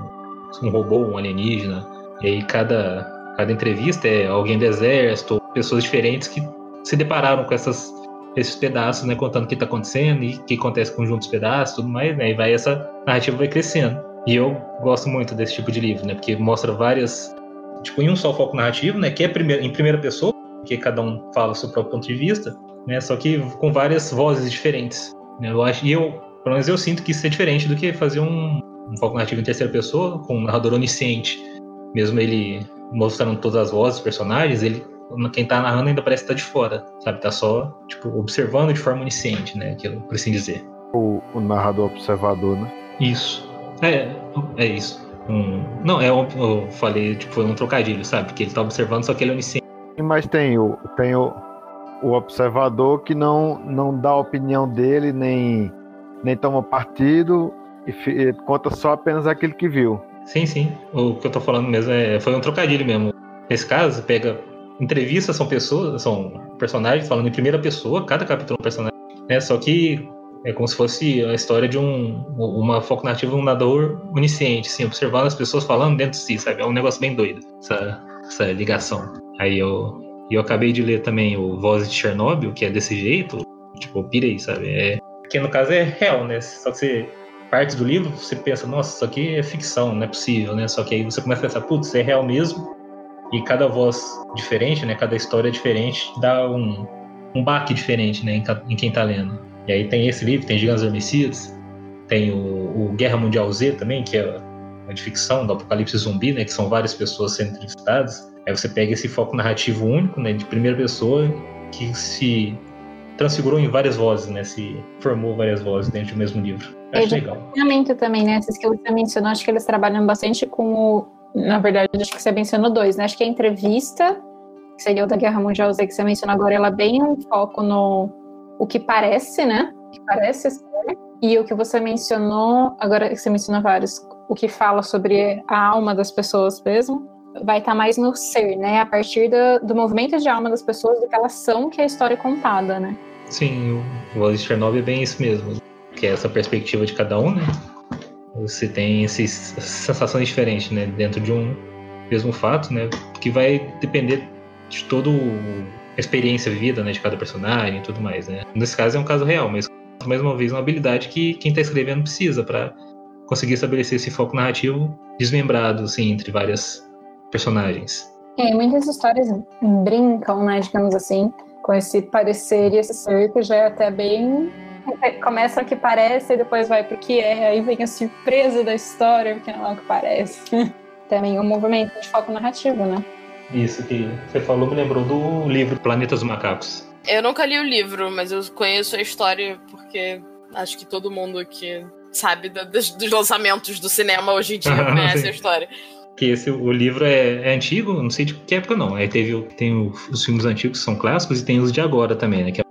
[0.61, 1.87] um robô, um alienígena.
[2.21, 3.03] E aí cada,
[3.37, 6.41] cada entrevista é alguém do exército, pessoas diferentes que
[6.83, 7.91] se depararam com essas,
[8.35, 9.15] esses pedaços, né?
[9.15, 12.31] Contando o que está acontecendo e o que acontece com juntos pedaços tudo mais, né?
[12.31, 13.99] E vai essa narrativa vai crescendo.
[14.27, 16.13] E eu gosto muito desse tipo de livro, né?
[16.15, 17.33] Porque mostra várias
[17.83, 19.09] tipo, em um só foco narrativo, né?
[19.09, 20.33] Que é primeiro, em primeira pessoa,
[20.65, 22.55] que cada um fala o seu próprio ponto de vista,
[22.87, 22.99] né?
[22.99, 25.15] Só que com várias vozes diferentes.
[25.39, 25.51] Né?
[25.51, 26.11] Eu acho, e eu,
[26.43, 29.41] pelo menos eu sinto que isso é diferente do que fazer um, um foco narrativo
[29.41, 31.41] em terceira pessoa com um narrador onisciente.
[31.93, 34.83] Mesmo ele mostrando todas as vozes personagens, ele
[35.33, 37.21] quem tá narrando ainda parece que tá de fora, sabe?
[37.21, 39.71] Tá só, tipo, observando de forma onisciente, né?
[39.71, 40.63] Aquilo, por assim dizer.
[40.93, 42.71] O, o narrador observador, né?
[42.99, 43.49] Isso.
[43.81, 44.09] É,
[44.57, 45.63] é isso um.
[45.83, 48.27] Não, é um, eu falei, tipo, foi um trocadilho, sabe?
[48.27, 49.67] Porque ele tá observando, só que ele é onisciente.
[50.01, 51.33] Mas tem o, tem o,
[52.01, 55.71] o observador que não, não dá a opinião dele, nem,
[56.23, 57.53] nem toma partido,
[57.85, 60.01] e, e conta só apenas aquele que viu.
[60.25, 60.71] Sim, sim.
[60.93, 63.13] O que eu tô falando mesmo é, foi um trocadilho mesmo.
[63.49, 64.39] Nesse caso, pega
[64.79, 69.39] entrevistas, são pessoas, são personagens falando em primeira pessoa, cada capítulo é um personagem, né?
[69.39, 70.07] Só que
[70.45, 74.85] é como se fosse a história de um, uma foco nativa, um nadador onisciente, assim,
[74.85, 76.61] observando as pessoas falando dentro de si, sabe?
[76.61, 79.13] É um negócio bem doido, essa, essa ligação.
[79.39, 83.45] Aí eu, eu acabei de ler também o Voz de Chernobyl, que é desse jeito,
[83.79, 84.69] tipo, pirei, sabe?
[84.69, 86.39] É, que no caso é real, né?
[86.41, 87.09] Só que você
[87.49, 90.67] parte do livro, você pensa, nossa, isso aqui é ficção, não é possível, né?
[90.67, 92.75] Só que aí você começa a pensar, putz, é real mesmo.
[93.31, 94.03] E cada voz
[94.35, 94.95] diferente, né?
[94.95, 96.87] Cada história diferente dá um,
[97.35, 98.35] um baque diferente, né?
[98.35, 99.39] Em, em quem tá lendo.
[99.67, 101.55] E aí tem esse livro, tem Gigantes Homicidas,
[102.07, 104.37] tem o, o, Guerra Mundial Z também, que é
[104.83, 108.33] uma de ficção do apocalipse zumbi, né, que são várias pessoas sendo entrevistadas.
[108.47, 111.31] Aí você pega esse foco narrativo único, né, de primeira pessoa,
[111.71, 112.57] que se
[113.15, 116.75] transfigurou em várias vozes, né, se formou várias vozes dentro do mesmo livro.
[116.91, 117.53] Acho é, legal.
[117.95, 121.89] também, né, esses que você mencionou, acho que eles trabalham bastante com o, na verdade,
[121.95, 124.19] acho que você mencionou dois, né, acho que a entrevista,
[124.75, 127.19] que seria o da Guerra Mundial Z que você mencionou agora, ela é bem um
[127.21, 128.09] foco no
[128.59, 129.73] o que parece, né?
[129.87, 130.69] O que parece ser.
[131.21, 135.67] E o que você mencionou, agora que você mencionou vários, o que fala sobre a
[135.67, 137.07] alma das pessoas mesmo,
[137.43, 138.79] vai estar tá mais no ser, né?
[138.79, 141.83] A partir do, do movimento de alma das pessoas, do que elas são, que é
[141.83, 142.97] a história contada, né?
[143.29, 143.83] Sim,
[144.15, 145.61] o de Chernobyl é bem isso mesmo.
[145.95, 147.43] Que é essa perspectiva de cada um, né?
[148.35, 150.85] Você tem essas sensações diferentes, né?
[150.85, 151.55] Dentro de um
[152.09, 152.89] mesmo fato, né?
[153.19, 154.27] Que vai depender
[154.69, 158.43] de todo a experiência vivida né, de cada personagem e tudo mais, né?
[158.55, 159.67] Nesse caso é um caso real, mas
[160.05, 162.73] mais uma vez uma habilidade que quem está escrevendo precisa para
[163.25, 166.87] conseguir estabelecer esse foco narrativo desmembrado assim, entre várias
[167.31, 168.09] personagens.
[168.37, 169.27] É, muitas histórias
[169.83, 174.49] brincam, né, digamos assim, com esse parecer e esse ser que já é até bem
[175.23, 178.73] começa o que parece e depois vai pro que é, aí vem a surpresa da
[178.73, 180.41] história, porque não é o que parece.
[181.09, 183.03] Também um movimento de foco narrativo, né?
[183.51, 186.87] Isso que você falou me lembrou do livro Planetas dos Macacos.
[187.07, 190.21] Eu nunca li o livro, mas eu conheço a história porque
[190.53, 195.27] acho que todo mundo que sabe dos, dos lançamentos do cinema hoje em dia conhece
[195.27, 195.69] a história.
[196.15, 198.95] Que esse, o livro é, é, antigo, não sei de que época não.
[198.95, 202.15] Aí teve tem o, os filmes antigos que são clássicos e tem os de agora
[202.15, 202.51] também, né?
[202.51, 202.63] Que, é,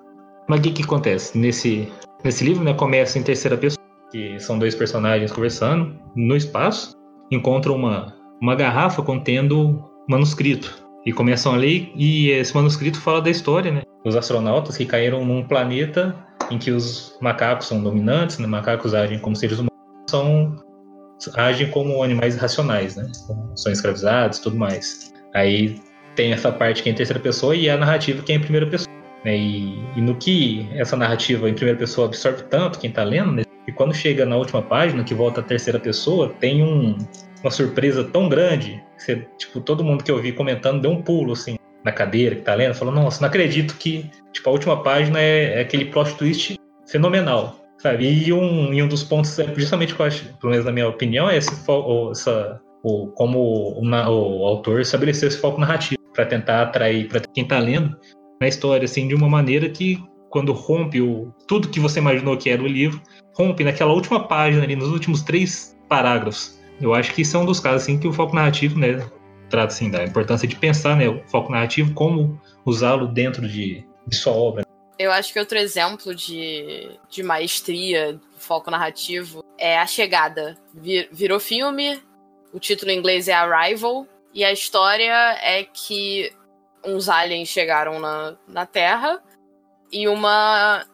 [0.46, 1.36] mas o que, que acontece?
[1.36, 1.90] Nesse,
[2.24, 6.92] nesse livro, né, começa em terceira pessoa, que são dois personagens conversando no espaço,
[7.30, 10.86] encontram uma, uma garrafa contendo manuscrito.
[11.06, 13.82] E começam a ler, e esse manuscrito fala da história, né?
[14.04, 16.14] Os astronautas que caíram num planeta
[16.50, 18.46] em que os macacos são dominantes, né?
[18.46, 19.72] macacos agem como seres humanos,
[20.10, 20.56] são
[21.34, 23.10] agem como animais racionais, né?
[23.54, 25.12] São escravizados, tudo mais.
[25.34, 25.80] Aí
[26.14, 28.66] tem essa parte que é em terceira pessoa e a narrativa que é em primeira
[28.66, 28.97] pessoa.
[29.24, 29.36] Né?
[29.36, 33.42] E, e, no que essa narrativa em primeira pessoa absorve tanto quem está lendo, né?
[33.66, 36.96] e quando chega na última página, que volta a terceira pessoa, tem um,
[37.42, 41.02] uma surpresa tão grande que você, tipo, todo mundo que eu vi comentando deu um
[41.02, 44.82] pulo assim na cadeira que tá lendo, falou, nossa, não acredito que tipo, a última
[44.82, 47.56] página é, é aquele plot twist fenomenal.
[47.78, 48.10] Sabe?
[48.10, 50.88] E um, e um dos pontos, é justamente que eu acho, pelo menos na minha
[50.88, 51.50] opinião, é esse,
[52.10, 57.44] essa, o, como o, o, autor estabeleceu esse foco narrativo para tentar atrair para quem
[57.44, 57.96] está lendo
[58.40, 62.50] na história assim de uma maneira que quando rompe o, tudo que você imaginou que
[62.50, 63.00] era o livro
[63.34, 67.46] rompe naquela última página ali nos últimos três parágrafos eu acho que isso é um
[67.46, 69.06] dos casos assim que o foco narrativo né
[69.48, 74.16] trata assim da importância de pensar né o foco narrativo como usá-lo dentro de, de
[74.16, 80.58] sua obra eu acho que outro exemplo de, de maestria, foco narrativo, é A Chegada.
[80.74, 82.02] Vir, virou filme,
[82.52, 86.32] o título em inglês é Arrival, e a história é que
[86.84, 89.22] uns aliens chegaram na, na Terra
[89.90, 90.86] e uma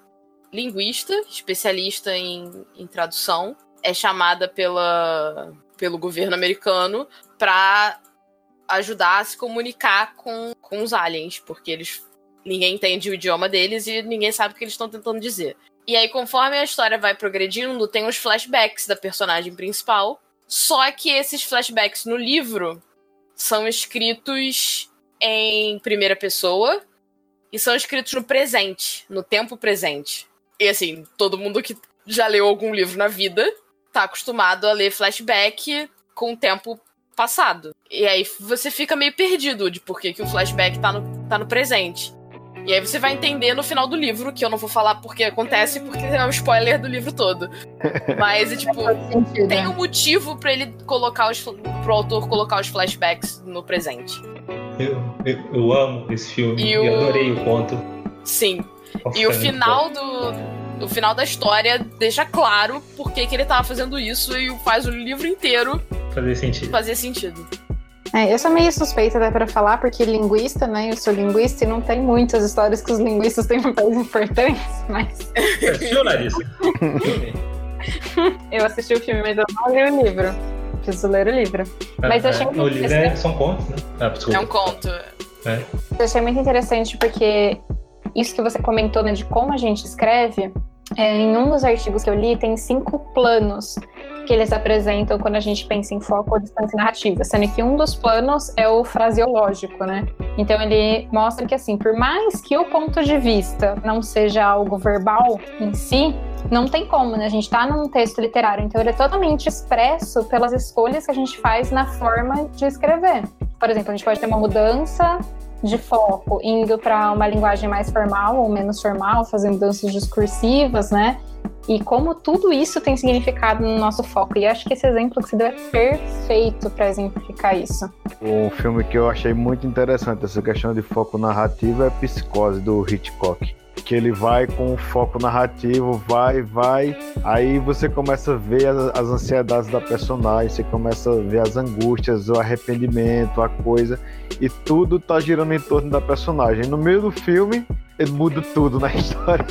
[0.53, 8.01] linguista, especialista em, em tradução, é chamada pela, pelo governo americano para
[8.69, 12.07] ajudar a se comunicar com, com os aliens, porque eles
[12.45, 15.57] ninguém entende o idioma deles e ninguém sabe o que eles estão tentando dizer.
[15.87, 20.21] E aí, conforme a história vai progredindo, tem os flashbacks da personagem principal.
[20.47, 22.83] Só que esses flashbacks no livro
[23.35, 26.83] são escritos em primeira pessoa
[27.53, 30.27] e são escritos no presente, no tempo presente.
[30.59, 33.45] E assim, todo mundo que já leu algum livro na vida
[33.93, 36.79] tá acostumado a ler flashback com o tempo
[37.15, 37.75] passado.
[37.91, 41.39] E aí você fica meio perdido de por que, que o flashback tá no, tá
[41.39, 42.13] no presente.
[42.67, 45.23] E aí você vai entender no final do livro, que eu não vou falar porque
[45.23, 47.51] acontece, porque é um spoiler do livro todo.
[48.19, 48.83] Mas, é, tipo,
[49.49, 51.41] tem um motivo para ele colocar os.
[51.43, 54.19] pro autor colocar os flashbacks no presente.
[54.79, 56.97] Eu, eu, eu amo esse filme e, o...
[56.97, 57.79] adorei o conto.
[58.25, 58.65] Sim.
[59.05, 63.45] Nossa, e o final do, o final da história deixa claro por que, que ele
[63.45, 65.83] tava fazendo isso e faz o livro inteiro
[66.13, 66.71] fazer sentido.
[66.71, 67.47] Fazer sentido.
[68.13, 70.91] É, eu sou meio suspeita até para falar, porque linguista, né?
[70.91, 75.33] Eu sou linguista e não tem muitas histórias que os linguistas têm papéis importantes, mas.
[75.69, 76.39] Assistiu, Larissa?
[78.53, 80.54] eu assisti o filme, mas eu não li o livro.
[80.85, 81.65] Preciso ler o livro.
[82.03, 83.77] Ah, mas eu achei é, muito o livro é, são contos, né?
[84.01, 84.89] Ah, é um conto.
[85.47, 85.63] É.
[85.99, 87.59] Eu achei muito interessante porque
[88.15, 90.53] isso que você comentou, né, de como a gente escreve,
[90.97, 93.77] é, em um dos artigos que eu li, tem cinco planos
[94.27, 97.77] que eles apresentam quando a gente pensa em foco ou distância narrativa, sendo que um
[97.77, 100.07] dos planos é o fraseológico, né?
[100.39, 104.79] Então ele mostra que assim, por mais que o ponto de vista não seja algo
[104.79, 106.15] verbal em si,
[106.51, 107.27] não tem como, né?
[107.27, 111.15] A gente está num texto literário, então ele é totalmente expresso pelas escolhas que a
[111.15, 113.25] gente faz na forma de escrever.
[113.59, 115.19] Por exemplo, a gente pode ter uma mudança
[115.63, 121.19] de foco indo para uma linguagem mais formal ou menos formal, fazendo danças discursivas, né?
[121.67, 124.37] E como tudo isso tem significado no nosso foco.
[124.37, 127.91] E acho que esse exemplo que você deu é perfeito para exemplificar isso.
[128.21, 132.85] Um filme que eu achei muito interessante, essa questão de foco narrativo, é Psicose, do
[132.87, 133.57] Hitchcock.
[133.85, 136.97] Que ele vai com o foco narrativo, vai, vai.
[137.23, 141.57] Aí você começa a ver as, as ansiedades da personagem, você começa a ver as
[141.57, 143.99] angústias, o arrependimento, a coisa.
[144.41, 146.67] E tudo tá girando em torno da personagem.
[146.67, 147.67] No meio do filme,
[147.99, 149.47] ele muda tudo na história.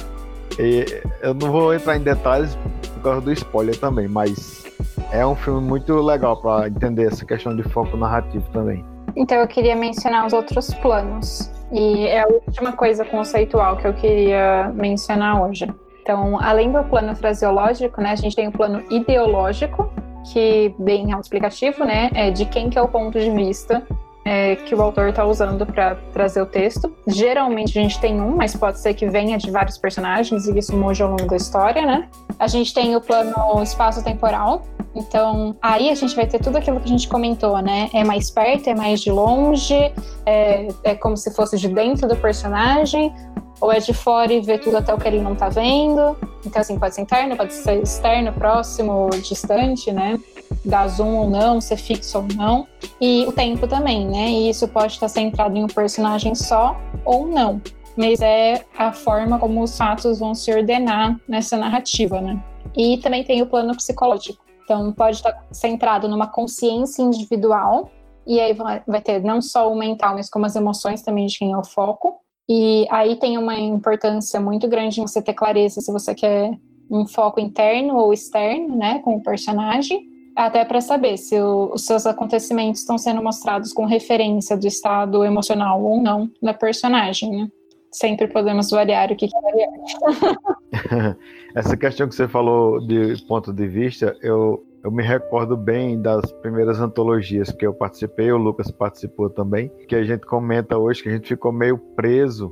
[0.60, 0.86] E
[1.22, 2.56] eu não vou entrar em detalhes
[2.94, 4.64] por causa do spoiler também, mas
[5.12, 8.93] é um filme muito legal para entender essa questão de foco narrativo também.
[9.16, 11.52] Então eu queria mencionar os outros planos.
[11.72, 15.68] E é a última coisa conceitual que eu queria mencionar hoje.
[16.02, 19.90] Então, além do plano fraseológico, né, a gente tem o plano ideológico,
[20.32, 23.82] que bem explicativo, né, é de quem que é o ponto de vista
[24.26, 26.94] é, que o autor está usando para trazer o texto.
[27.08, 30.76] Geralmente a gente tem um, mas pode ser que venha de vários personagens e isso
[30.76, 32.08] mude ao longo da história, né?
[32.40, 34.64] A gente tem o plano espaço-temporal.
[34.96, 37.90] Então, aí a gente vai ter tudo aquilo que a gente comentou, né?
[37.94, 39.92] É mais perto, é mais de longe,
[40.26, 43.14] é, é como se fosse de dentro do personagem,
[43.60, 46.16] ou é de fora e vê tudo até o que ele não tá vendo.
[46.46, 50.20] Então, assim, pode ser interno, pode ser externo, próximo, distante, né?
[50.66, 52.68] dar zoom ou não, ser fixo ou não.
[53.00, 54.30] E o tempo também, né?
[54.30, 57.62] E isso pode estar centrado em um personagem só ou não.
[57.96, 62.42] Mas é a forma como os fatos vão se ordenar nessa narrativa, né?
[62.76, 64.43] E também tem o plano psicológico.
[64.64, 67.90] Então, pode estar centrado numa consciência individual,
[68.26, 71.52] e aí vai ter não só o mental, mas como as emoções também de quem
[71.52, 72.16] é o foco.
[72.48, 76.58] E aí tem uma importância muito grande em você ter clareza se você quer
[76.90, 81.86] um foco interno ou externo, né, com o personagem, até para saber se o, os
[81.86, 87.48] seus acontecimentos estão sendo mostrados com referência do estado emocional ou não da personagem, né?
[87.94, 91.18] Sempre podemos variar o que, é variar.
[91.56, 96.32] Essa questão que você falou de ponto de vista, eu, eu me recordo bem das
[96.32, 101.10] primeiras antologias que eu participei, o Lucas participou também, que a gente comenta hoje que
[101.10, 102.50] a gente ficou meio preso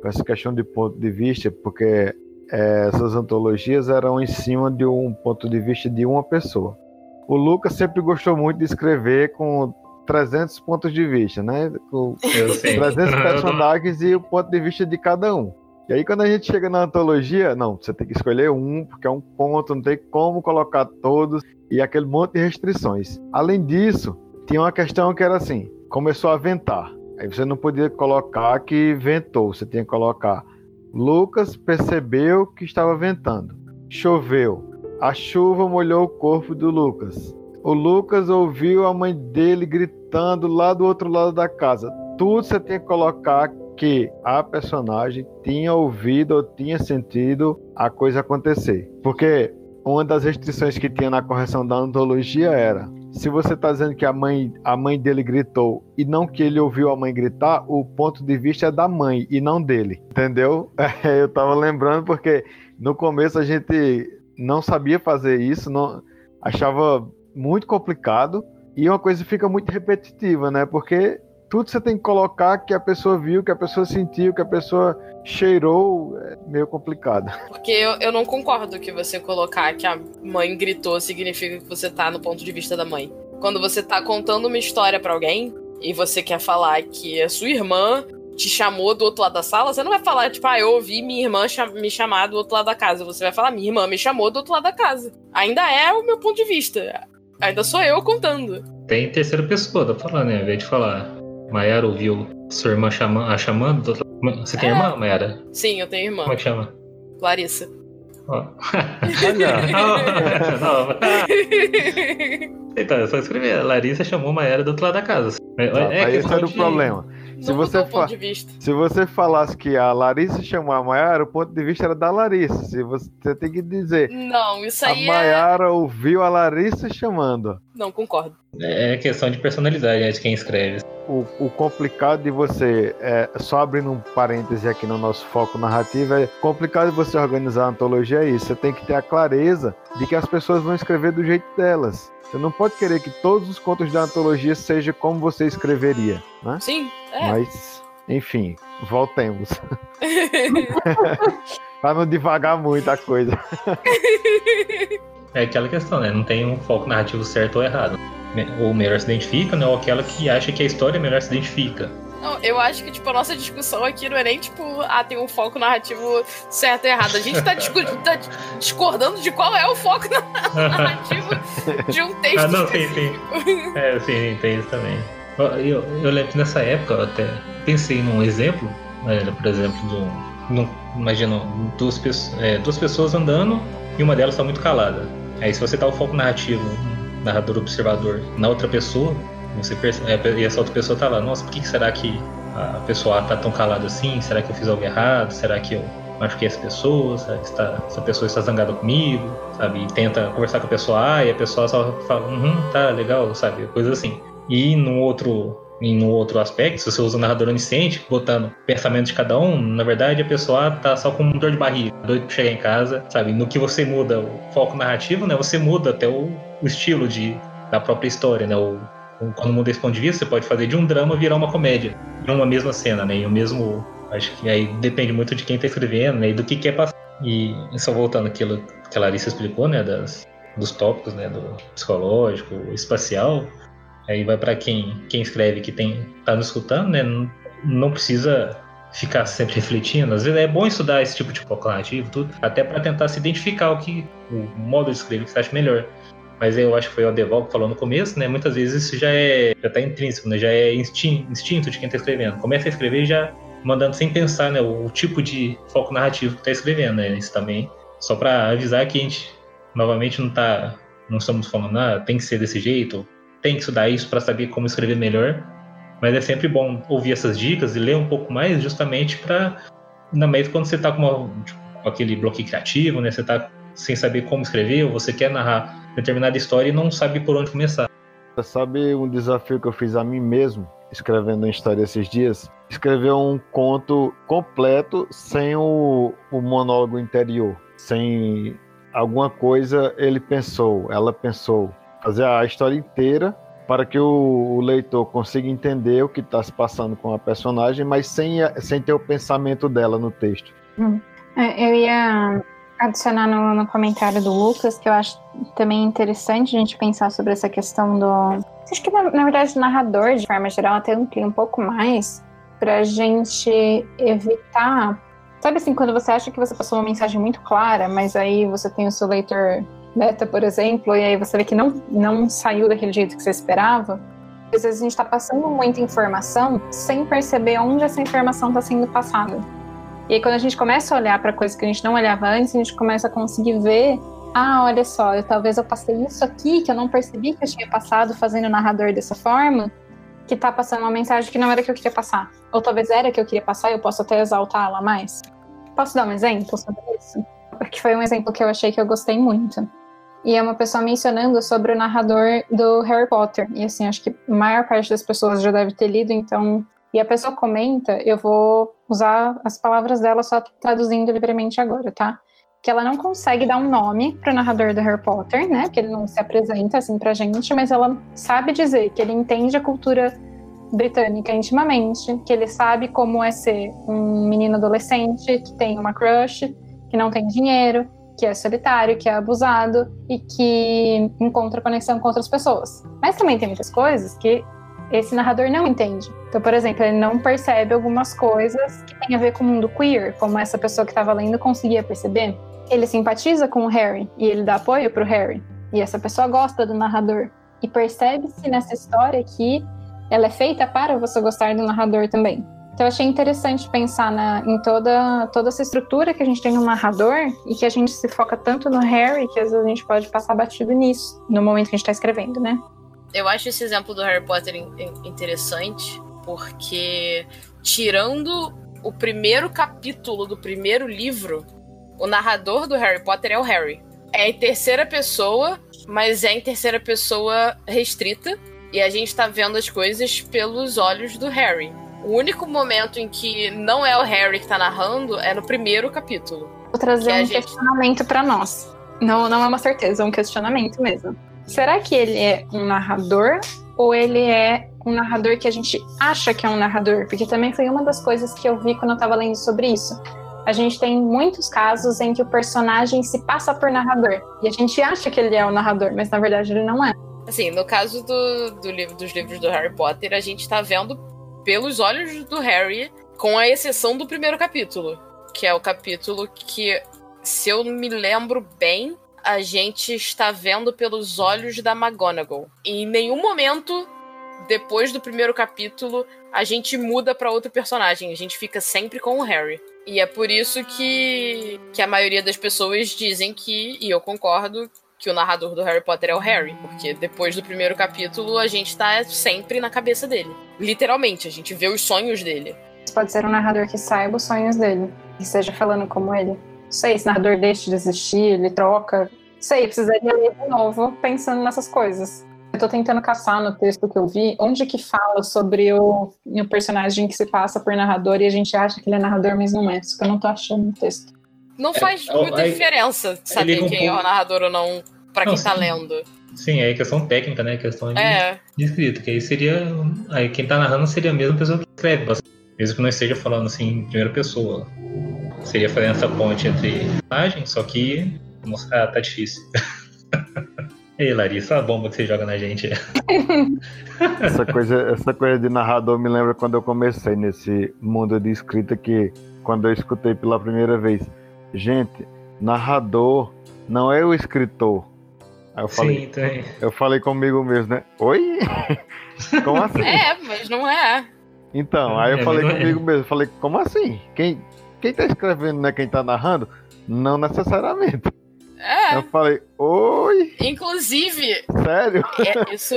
[0.00, 2.14] com essa questão de ponto de vista, porque
[2.52, 6.78] é, essas antologias eram em cima de um ponto de vista de uma pessoa.
[7.26, 9.74] O Lucas sempre gostou muito de escrever com
[10.06, 11.72] 300 pontos de vista, né?
[11.90, 12.60] Com 300
[13.22, 15.52] personagens e o ponto de vista de cada um.
[15.88, 19.06] E aí, quando a gente chega na antologia, não, você tem que escolher um, porque
[19.06, 23.20] é um ponto, não tem como colocar todos, e aquele monte de restrições.
[23.32, 26.90] Além disso, tinha uma questão que era assim: começou a ventar.
[27.18, 30.42] Aí você não podia colocar que ventou, você tinha que colocar.
[30.92, 33.54] Lucas percebeu que estava ventando.
[33.88, 34.64] Choveu.
[35.00, 37.34] A chuva molhou o corpo do Lucas.
[37.64, 41.90] O Lucas ouviu a mãe dele gritando lá do outro lado da casa.
[42.18, 48.20] Tudo você tem que colocar que a personagem tinha ouvido ou tinha sentido a coisa
[48.20, 48.86] acontecer.
[49.02, 49.50] Porque
[49.82, 54.04] uma das restrições que tinha na correção da antologia era: se você está dizendo que
[54.04, 57.82] a mãe, a mãe dele gritou e não que ele ouviu a mãe gritar, o
[57.82, 60.02] ponto de vista é da mãe e não dele.
[60.10, 60.70] Entendeu?
[61.02, 62.44] Eu estava lembrando porque
[62.78, 66.02] no começo a gente não sabia fazer isso, não
[66.42, 68.44] achava muito complicado
[68.76, 70.66] e uma coisa fica muito repetitiva, né?
[70.66, 74.42] Porque tudo você tem que colocar que a pessoa viu, que a pessoa sentiu, que
[74.42, 77.32] a pessoa cheirou, é meio complicado.
[77.48, 81.88] Porque eu, eu não concordo que você colocar que a mãe gritou significa que você
[81.90, 83.12] tá no ponto de vista da mãe.
[83.40, 87.48] Quando você tá contando uma história para alguém e você quer falar que a sua
[87.48, 88.04] irmã
[88.36, 91.02] te chamou do outro lado da sala, você não vai falar, tipo, ah, eu ouvi
[91.02, 91.46] minha irmã
[91.80, 93.04] me chamar do outro lado da casa.
[93.04, 95.12] Você vai falar, minha irmã me chamou do outro lado da casa.
[95.32, 97.06] Ainda é o meu ponto de vista.
[97.40, 98.62] Ainda sou eu contando.
[98.86, 100.36] Tem terceira pessoa, dá pra falar, né?
[100.36, 101.08] Ao invés de falar,
[101.50, 103.94] Mayara ouviu sua irmã chama, a chamando.
[104.40, 104.72] Você tem é.
[104.72, 105.42] irmã, Mayara?
[105.52, 106.22] Sim, eu tenho irmã.
[106.22, 106.74] Como é que chama?
[107.20, 107.68] Larissa.
[108.26, 108.32] Oh.
[108.32, 108.54] Olha.
[112.76, 113.62] então, é só escrever.
[113.62, 115.38] Larissa chamou Mayara do outro lado da casa.
[115.58, 115.64] É,
[116.04, 116.54] é esse era o de...
[116.54, 117.06] problema
[117.40, 118.06] se você, fa...
[118.58, 122.10] se você falasse que a Larissa chamou a Mayara, o ponto de vista era da
[122.10, 122.64] Larissa.
[122.64, 124.10] Se você, você tem que dizer.
[124.10, 125.08] Não, isso aí.
[125.08, 125.68] A Mayara é...
[125.68, 127.60] ouviu a Larissa chamando.
[127.74, 128.36] Não, concordo.
[128.60, 130.82] É questão de personalidade é de quem escreve.
[131.08, 136.14] O, o complicado de você, é, só abrindo um parêntese aqui no nosso foco narrativo,
[136.14, 138.46] é complicado de você organizar a antologia é isso.
[138.46, 142.13] Você tem que ter a clareza de que as pessoas vão escrever do jeito delas.
[142.34, 146.58] Você não pode querer que todos os contos da antologia sejam como você escreveria, né?
[146.60, 147.30] Sim, é.
[147.30, 148.56] Mas, enfim,
[148.90, 149.50] voltemos.
[151.80, 153.38] pra não devagar muito a coisa.
[155.32, 156.10] É aquela questão, né?
[156.10, 157.96] Não tem um foco narrativo certo ou errado.
[158.60, 159.64] Ou melhor se identifica, né?
[159.64, 161.88] Ou aquela que acha que a história melhor se identifica.
[162.24, 165.18] Não, eu acho que, tipo, a nossa discussão aqui não é nem, tipo, ah, tem
[165.18, 167.14] um foco narrativo certo e errado.
[167.16, 167.54] A gente tá,
[168.02, 168.18] tá
[168.58, 170.08] discordando de qual é o foco
[170.56, 171.28] narrativo
[171.92, 172.38] de um texto.
[172.38, 173.14] Ah, não, tem, tem.
[173.76, 174.98] É, sim, tem isso também.
[175.36, 177.28] Eu, eu lembro que nessa época eu até
[177.66, 178.70] pensei num exemplo,
[179.02, 180.68] né, por exemplo, do.
[180.96, 181.42] imagina
[181.76, 182.00] duas,
[182.40, 183.60] é, duas pessoas andando
[183.98, 185.06] e uma delas está muito calada.
[185.42, 186.64] Aí se você tá o foco narrativo,
[187.22, 189.14] narrador observador, na outra pessoa,
[189.56, 192.18] você percebe, é, e essa outra pessoa tá lá, nossa, por que será que
[192.54, 194.20] a pessoa tá tão calada assim?
[194.20, 195.32] Será que eu fiz algo errado?
[195.32, 195.84] Será que eu
[196.20, 197.18] machuquei essa pessoa?
[197.18, 199.24] Será que está, essa pessoa está zangada comigo?
[199.56, 199.82] Sabe?
[199.82, 203.34] E tenta conversar com a pessoa A e a pessoa só fala, uhum, tá legal,
[203.34, 203.66] sabe?
[203.68, 204.20] Coisa assim.
[204.48, 209.06] E no outro em um outro aspecto, se você usa o narrador onisciente, botando pensamento
[209.06, 212.26] de cada um, na verdade a pessoa tá só com um dor de barriga, doido
[212.26, 213.32] pra chegar em casa, sabe?
[213.32, 215.36] No que você muda o foco narrativo, né?
[215.36, 216.30] Você muda até o,
[216.62, 217.36] o estilo de,
[217.70, 218.56] da própria história, né?
[218.56, 218.78] O,
[219.36, 221.96] quando muda esse ponto de vista, você pode fazer de um drama virar uma comédia,
[222.26, 223.18] em uma mesma cena, né?
[223.18, 223.86] E o mesmo.
[224.10, 226.30] Acho que aí depende muito de quem está escrevendo, né?
[226.30, 226.94] E do que quer passar.
[227.22, 229.82] E só voltando àquilo que a Larissa explicou, né?
[229.82, 231.28] Das, dos tópicos, né?
[231.28, 233.44] Do psicológico, espacial.
[234.08, 237.02] Aí vai para quem, quem escreve, que tem tá nos escutando, né?
[237.02, 237.30] Não,
[237.64, 238.56] não precisa
[238.94, 240.14] ficar sempre refletindo.
[240.14, 243.18] Às vezes é bom estudar esse tipo de foco narrativo, tudo, até para tentar se
[243.18, 245.84] identificar o que o modo de escrever que você acha melhor
[246.40, 248.28] mas eu acho que foi o Adeval que falou no começo, né?
[248.28, 250.38] Muitas vezes isso já é já tá intrínseco, né?
[250.38, 252.38] Já é instinto, instinto de quem está escrevendo.
[252.38, 253.32] Começa a escrever já
[253.64, 254.60] mandando sem pensar, né?
[254.60, 257.08] O, o tipo de foco narrativo que está escrevendo, né?
[257.16, 257.70] Isso também
[258.00, 259.32] só para avisar que a gente
[259.74, 260.74] novamente não tá
[261.08, 263.06] não estamos falando ah, tem que ser desse jeito,
[263.42, 265.42] tem que estudar isso para saber como escrever melhor.
[266.00, 269.56] Mas é sempre bom ouvir essas dicas e ler um pouco mais, justamente para
[270.12, 273.10] na mesma quando você está com, uma, tipo, com aquele bloqueio criativo, né?
[273.10, 277.20] Você está sem saber como escrever, ou você quer narrar determinada história e não sabe
[277.20, 277.88] por onde começar.
[278.42, 282.50] Sabe um desafio que eu fiz a mim mesmo, escrevendo uma história esses dias?
[282.68, 288.58] Escrever um conto completo sem o, o monólogo interior, sem
[288.92, 291.72] alguma coisa ele pensou, ela pensou.
[292.02, 293.34] Fazer a história inteira
[293.66, 297.84] para que o, o leitor consiga entender o que está se passando com a personagem,
[297.84, 300.52] mas sem, sem ter o pensamento dela no texto.
[300.78, 301.00] Hum.
[301.36, 302.44] É, eu ia
[302.78, 305.18] adicionar no, no, comentário do Lucas que eu acho
[305.54, 308.44] também interessante a gente pensar sobre essa questão do.
[308.70, 312.22] Acho que, na, na verdade, o narrador, de forma geral, até amplia um pouco mais
[312.58, 313.50] para a gente
[313.98, 314.98] evitar.
[315.40, 318.70] Sabe assim, quando você acha que você passou uma mensagem muito clara, mas aí você
[318.70, 319.62] tem o seu leitor
[319.94, 323.30] beta, por exemplo, e aí você vê que não, não saiu daquele jeito que você
[323.30, 324.00] esperava.
[324.54, 328.86] Às vezes a gente está passando muita informação sem perceber onde essa informação está sendo
[328.86, 329.38] passada.
[330.08, 332.26] E aí, quando a gente começa a olhar para coisas que a gente não olhava
[332.26, 333.98] antes, a gente começa a conseguir ver:
[334.34, 337.48] ah, olha só, eu, talvez eu passei isso aqui que eu não percebi que eu
[337.48, 339.72] tinha passado fazendo o narrador dessa forma,
[340.26, 342.30] que tá passando uma mensagem que não era que eu queria passar.
[342.52, 345.22] Ou talvez era que eu queria passar e eu posso até exaltá-la mais.
[345.74, 347.24] Posso dar um exemplo sobre isso?
[347.58, 349.66] Porque foi um exemplo que eu achei que eu gostei muito.
[350.24, 353.48] E é uma pessoa mencionando sobre o narrador do Harry Potter.
[353.54, 357.00] E assim, acho que a maior parte das pessoas já deve ter lido, então e
[357.00, 362.18] a pessoa comenta, eu vou usar as palavras dela só traduzindo livremente agora, tá?
[362.62, 365.64] Que ela não consegue dar um nome pro narrador do Harry Potter, né?
[365.64, 369.56] Porque ele não se apresenta assim pra gente, mas ela sabe dizer que ele entende
[369.56, 370.18] a cultura
[370.72, 376.54] britânica intimamente, que ele sabe como é ser um menino adolescente que tem uma crush,
[376.90, 382.08] que não tem dinheiro, que é solitário, que é abusado e que encontra conexão com
[382.08, 382.82] outras pessoas.
[383.02, 384.44] Mas também tem muitas coisas que
[384.96, 386.10] esse narrador não entende.
[386.28, 389.68] Então, por exemplo, ele não percebe algumas coisas que têm a ver com o mundo
[389.68, 392.36] queer, como essa pessoa que estava lendo conseguia perceber.
[392.70, 395.42] Ele simpatiza com o Harry e ele dá apoio para o Harry.
[395.72, 397.28] E essa pessoa gosta do narrador.
[397.60, 399.64] E percebe-se nessa história que
[400.10, 402.46] ela é feita para você gostar do narrador também.
[402.72, 406.52] Então, eu achei interessante pensar na, em toda, toda essa estrutura que a gente tem
[406.52, 407.14] no narrador
[407.46, 410.08] e que a gente se foca tanto no Harry que às vezes a gente pode
[410.08, 412.58] passar batido nisso no momento que a gente está escrevendo, né?
[413.14, 414.56] Eu acho esse exemplo do Harry Potter
[415.04, 417.24] interessante porque,
[417.62, 418.52] tirando
[418.82, 421.46] o primeiro capítulo do primeiro livro,
[421.96, 423.80] o narrador do Harry Potter é o Harry.
[424.12, 428.36] É em terceira pessoa, mas é em terceira pessoa restrita.
[428.72, 431.72] E a gente tá vendo as coisas pelos olhos do Harry.
[432.04, 435.88] O único momento em que não é o Harry que tá narrando é no primeiro
[435.90, 436.50] capítulo.
[436.72, 437.30] Vou trazer um gente...
[437.30, 438.74] questionamento para nós.
[439.00, 441.16] Não, não é uma certeza, é um questionamento mesmo.
[441.46, 443.40] Será que ele é um narrador
[443.76, 447.06] ou ele é um narrador que a gente acha que é um narrador?
[447.08, 450.00] Porque também foi uma das coisas que eu vi quando eu estava lendo sobre isso.
[450.46, 454.50] A gente tem muitos casos em que o personagem se passa por narrador e a
[454.50, 456.92] gente acha que ele é o narrador, mas na verdade ele não é.
[457.26, 460.98] Assim, no caso do, do livro, dos livros do Harry Potter, a gente está vendo
[461.44, 464.98] pelos olhos do Harry, com a exceção do primeiro capítulo,
[465.32, 466.80] que é o capítulo que,
[467.22, 472.46] se eu me lembro bem, a gente está vendo pelos olhos da McGonagall.
[472.64, 473.88] E em nenhum momento,
[474.46, 478.12] depois do primeiro capítulo, a gente muda para outro personagem.
[478.12, 479.60] A gente fica sempre com o Harry.
[479.86, 484.70] E é por isso que, que a maioria das pessoas dizem que, e eu concordo,
[484.98, 488.46] que o narrador do Harry Potter é o Harry, porque depois do primeiro capítulo a
[488.46, 490.34] gente tá sempre na cabeça dele.
[490.58, 492.54] Literalmente, a gente vê os sonhos dele.
[492.94, 496.38] Pode ser um narrador que saiba os sonhos dele, que esteja falando como ele
[496.74, 499.10] sei, esse narrador deixa de existir, ele troca.
[499.38, 502.26] Sei, precisaria ler de novo pensando nessas coisas.
[502.52, 506.48] Eu tô tentando caçar no texto que eu vi onde que fala sobre o, o
[506.48, 509.52] personagem que se passa por narrador e a gente acha que ele é narrador, mas
[509.52, 509.82] não é.
[509.82, 511.12] Só que eu não tô achando no texto.
[511.58, 515.34] Não é, faz é, muita diferença saber quem é o narrador ou não para quem
[515.34, 515.94] não, tá lendo.
[516.34, 517.56] Sim, é questão técnica, né?
[517.56, 518.38] Questão de, é.
[518.56, 519.00] de escrita.
[519.00, 519.66] Que aí seria.
[520.10, 522.06] Aí quem tá narrando seria a mesma pessoa que escreve,
[522.58, 524.66] mesmo que não esteja falando assim em primeira pessoa
[525.44, 529.42] seria fazendo essa ponte entre imagens, só que mostrar tá difícil.
[530.98, 532.70] Ei, Larissa, a bomba que você joga na gente.
[534.20, 538.76] essa, coisa, essa coisa de narrador me lembra quando eu comecei nesse mundo de escrita
[538.76, 541.02] que quando eu escutei pela primeira vez.
[541.52, 542.06] Gente,
[542.40, 543.32] narrador
[543.68, 544.84] não é o escritor.
[545.56, 546.44] Aí eu falei, Sim, tem.
[546.60, 547.82] Eu falei comigo mesmo, né?
[547.98, 548.38] Oi?
[549.44, 549.82] Como assim?
[549.82, 551.04] É, mas não é.
[551.52, 552.82] Então, aí eu é, falei comigo é.
[552.82, 554.00] mesmo, falei, como assim?
[554.16, 554.42] Quem,
[554.84, 556.48] quem tá escrevendo não é quem tá narrando?
[556.86, 558.02] Não necessariamente.
[558.58, 558.96] É.
[558.96, 560.34] Eu falei, oi!
[560.40, 561.44] Inclusive.
[561.64, 562.04] Sério?
[562.18, 562.74] É, isso.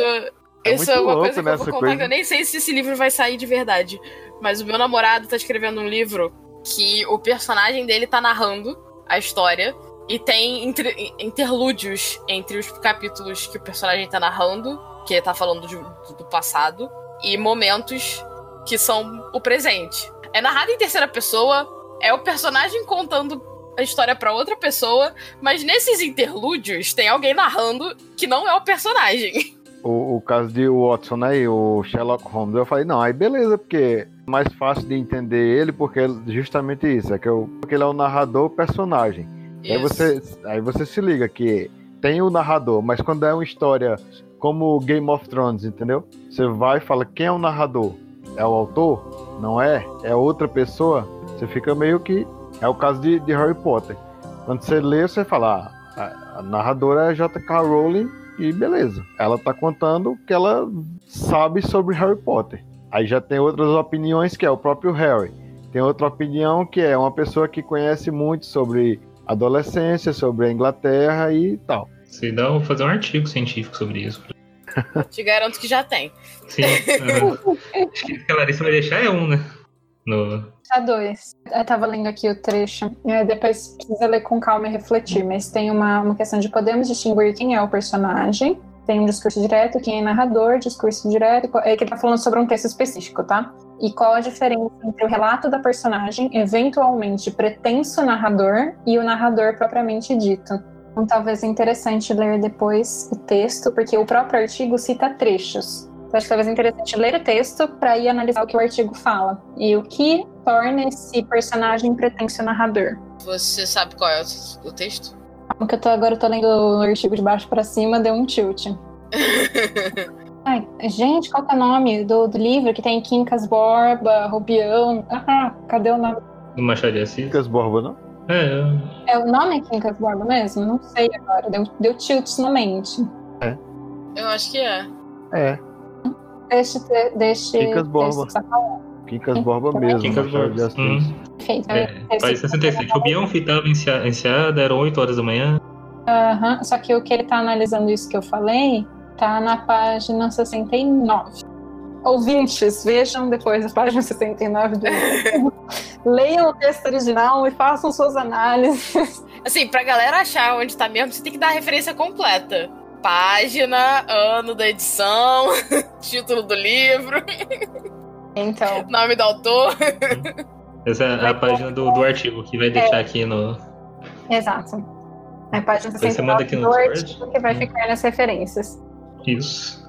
[0.63, 1.95] É isso é uma coisa que eu vou contar coisa.
[1.97, 3.99] que eu nem sei se esse livro vai sair de verdade.
[4.41, 6.33] Mas o meu namorado tá escrevendo um livro
[6.63, 8.77] que o personagem dele tá narrando
[9.07, 9.73] a história
[10.09, 15.33] E tem inter- interlúdios entre os capítulos que o personagem tá narrando, que ele tá
[15.33, 15.75] falando de-
[16.15, 16.89] do passado,
[17.23, 18.23] e momentos
[18.65, 20.09] que são o presente.
[20.33, 21.65] É narrado em terceira pessoa,
[22.01, 23.41] é o personagem contando
[23.77, 28.61] a história pra outra pessoa, mas nesses interlúdios tem alguém narrando que não é o
[28.61, 29.55] personagem.
[29.83, 31.37] O, o caso de Watson, né?
[31.37, 32.55] E o Sherlock Holmes.
[32.55, 36.87] Eu falei, não, aí beleza, porque é mais fácil de entender ele, porque é justamente
[36.87, 39.29] isso, é que eu, porque ele é o narrador personagem.
[39.63, 41.69] Aí você, aí você se liga que
[42.01, 43.95] tem o narrador, mas quando é uma história
[44.39, 46.07] como Game of Thrones, entendeu?
[46.29, 47.93] Você vai e fala quem é o narrador?
[48.37, 49.37] É o autor?
[49.41, 49.85] Não é?
[50.03, 51.07] É outra pessoa?
[51.27, 52.25] Você fica meio que.
[52.61, 53.97] É o caso de, de Harry Potter.
[54.45, 57.61] Quando você lê, você fala, ah, a, narradora é J.K.
[57.61, 58.09] Rowling
[58.39, 59.03] e beleza.
[59.19, 60.67] Ela tá contando o que ela
[61.05, 62.63] sabe sobre Harry Potter.
[62.91, 65.31] Aí já tem outras opiniões que é o próprio Harry.
[65.71, 71.33] Tem outra opinião que é uma pessoa que conhece muito sobre adolescência, sobre a Inglaterra
[71.33, 71.89] e tal.
[72.05, 74.23] Se dá, vou fazer um artigo científico sobre isso.
[75.09, 76.11] Te garanto que já tem.
[76.47, 76.63] Sim.
[76.63, 79.43] Acho que a Larissa vai deixar é um, né?
[80.05, 80.51] No...
[80.71, 81.35] A dois.
[81.53, 82.89] Eu tava lendo aqui o trecho.
[83.05, 86.87] É, depois precisa ler com calma e refletir, mas tem uma, uma questão de podemos
[86.87, 88.59] distinguir quem é o personagem.
[88.85, 91.57] Tem um discurso direto, quem é narrador, discurso direto.
[91.59, 93.53] É que ele tá falando sobre um texto específico, tá?
[93.81, 99.57] E qual a diferença entre o relato da personagem, eventualmente pretenso narrador, e o narrador
[99.57, 100.53] propriamente dito.
[100.97, 105.87] Então, talvez é interessante ler depois o texto, porque o próprio artigo cita trechos.
[106.07, 108.59] Então, acho que talvez é interessante ler o texto para ir analisar o que o
[108.59, 112.97] artigo fala e o que torna esse personagem pretenso narrador.
[113.23, 115.15] Você sabe qual é o, o texto?
[115.55, 118.15] Como que eu tô agora, eu tô lendo o artigo de baixo para cima, deu
[118.15, 118.65] um tilt.
[120.45, 125.05] Ai, gente, qual que é o nome do, do livro que tem Quincas Borba, Rubião?
[125.11, 126.17] Ah, cadê o nome?
[126.55, 127.25] Do Machado de Assis?
[127.25, 128.06] Quincas Borba, não?
[128.29, 130.65] É, É, o nome é Quincas Borba mesmo?
[130.65, 133.05] Não sei agora, deu, deu tilt na mente.
[134.15, 134.87] Eu acho que é.
[135.33, 135.59] É,
[136.49, 136.79] Deixe,
[137.15, 138.27] deixe Quincas Borba.
[139.05, 139.99] Quincas Borba mesmo.
[139.99, 140.65] Quincas Borba.
[140.65, 140.77] Assis.
[140.79, 141.13] Hum.
[141.37, 141.69] Perfeito.
[141.69, 142.97] É, faz 67.
[142.97, 145.59] O Bião fitava enseada, eram 8 horas da manhã.
[146.07, 150.31] Aham, Só que o que ele tá analisando isso que eu falei tá na página
[150.31, 151.43] 69.
[152.03, 155.53] Ouvintes, vejam depois a página 69 do livro.
[156.05, 159.25] Leiam o texto original e façam suas análises.
[159.45, 162.69] Assim, pra galera achar onde tá mesmo, você tem que dar a referência completa.
[163.01, 165.47] Página, ano da edição,
[166.01, 167.21] título do livro,
[168.35, 169.75] Então, nome do autor.
[170.85, 173.57] Essa é a página do, do artigo que vai deixar aqui no.
[174.29, 174.83] exato.
[175.51, 177.59] É a página Depois você manda 69 aqui no do artigo que vai Hum.
[177.59, 178.79] ficar nas referências.
[179.25, 179.87] Isso.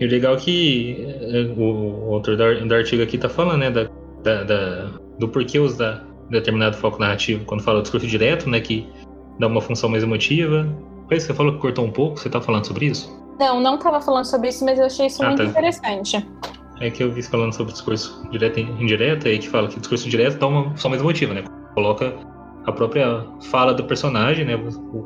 [0.00, 3.60] E o legal é que é, o, o autor do, do artigo aqui tá falando,
[3.60, 3.84] né, da,
[4.22, 8.88] da- da- do porquê usar determinado foco narrativo quando fala o discurso direto, né, que
[9.38, 10.66] dá uma função mais emotiva.
[11.10, 13.08] Isso que você falou que cortou um pouco, você tá falando sobre isso?
[13.38, 15.44] Não, não tava falando sobre isso, mas eu achei isso Ah, muito tá.
[15.44, 16.26] interessante.
[16.80, 19.80] É que eu vi falando sobre discurso direto e indireto, aí que fala que o
[19.80, 21.44] discurso direto dá uma função mais emotiva, né?
[21.74, 22.12] Coloca
[22.66, 24.58] a própria fala do personagem, né?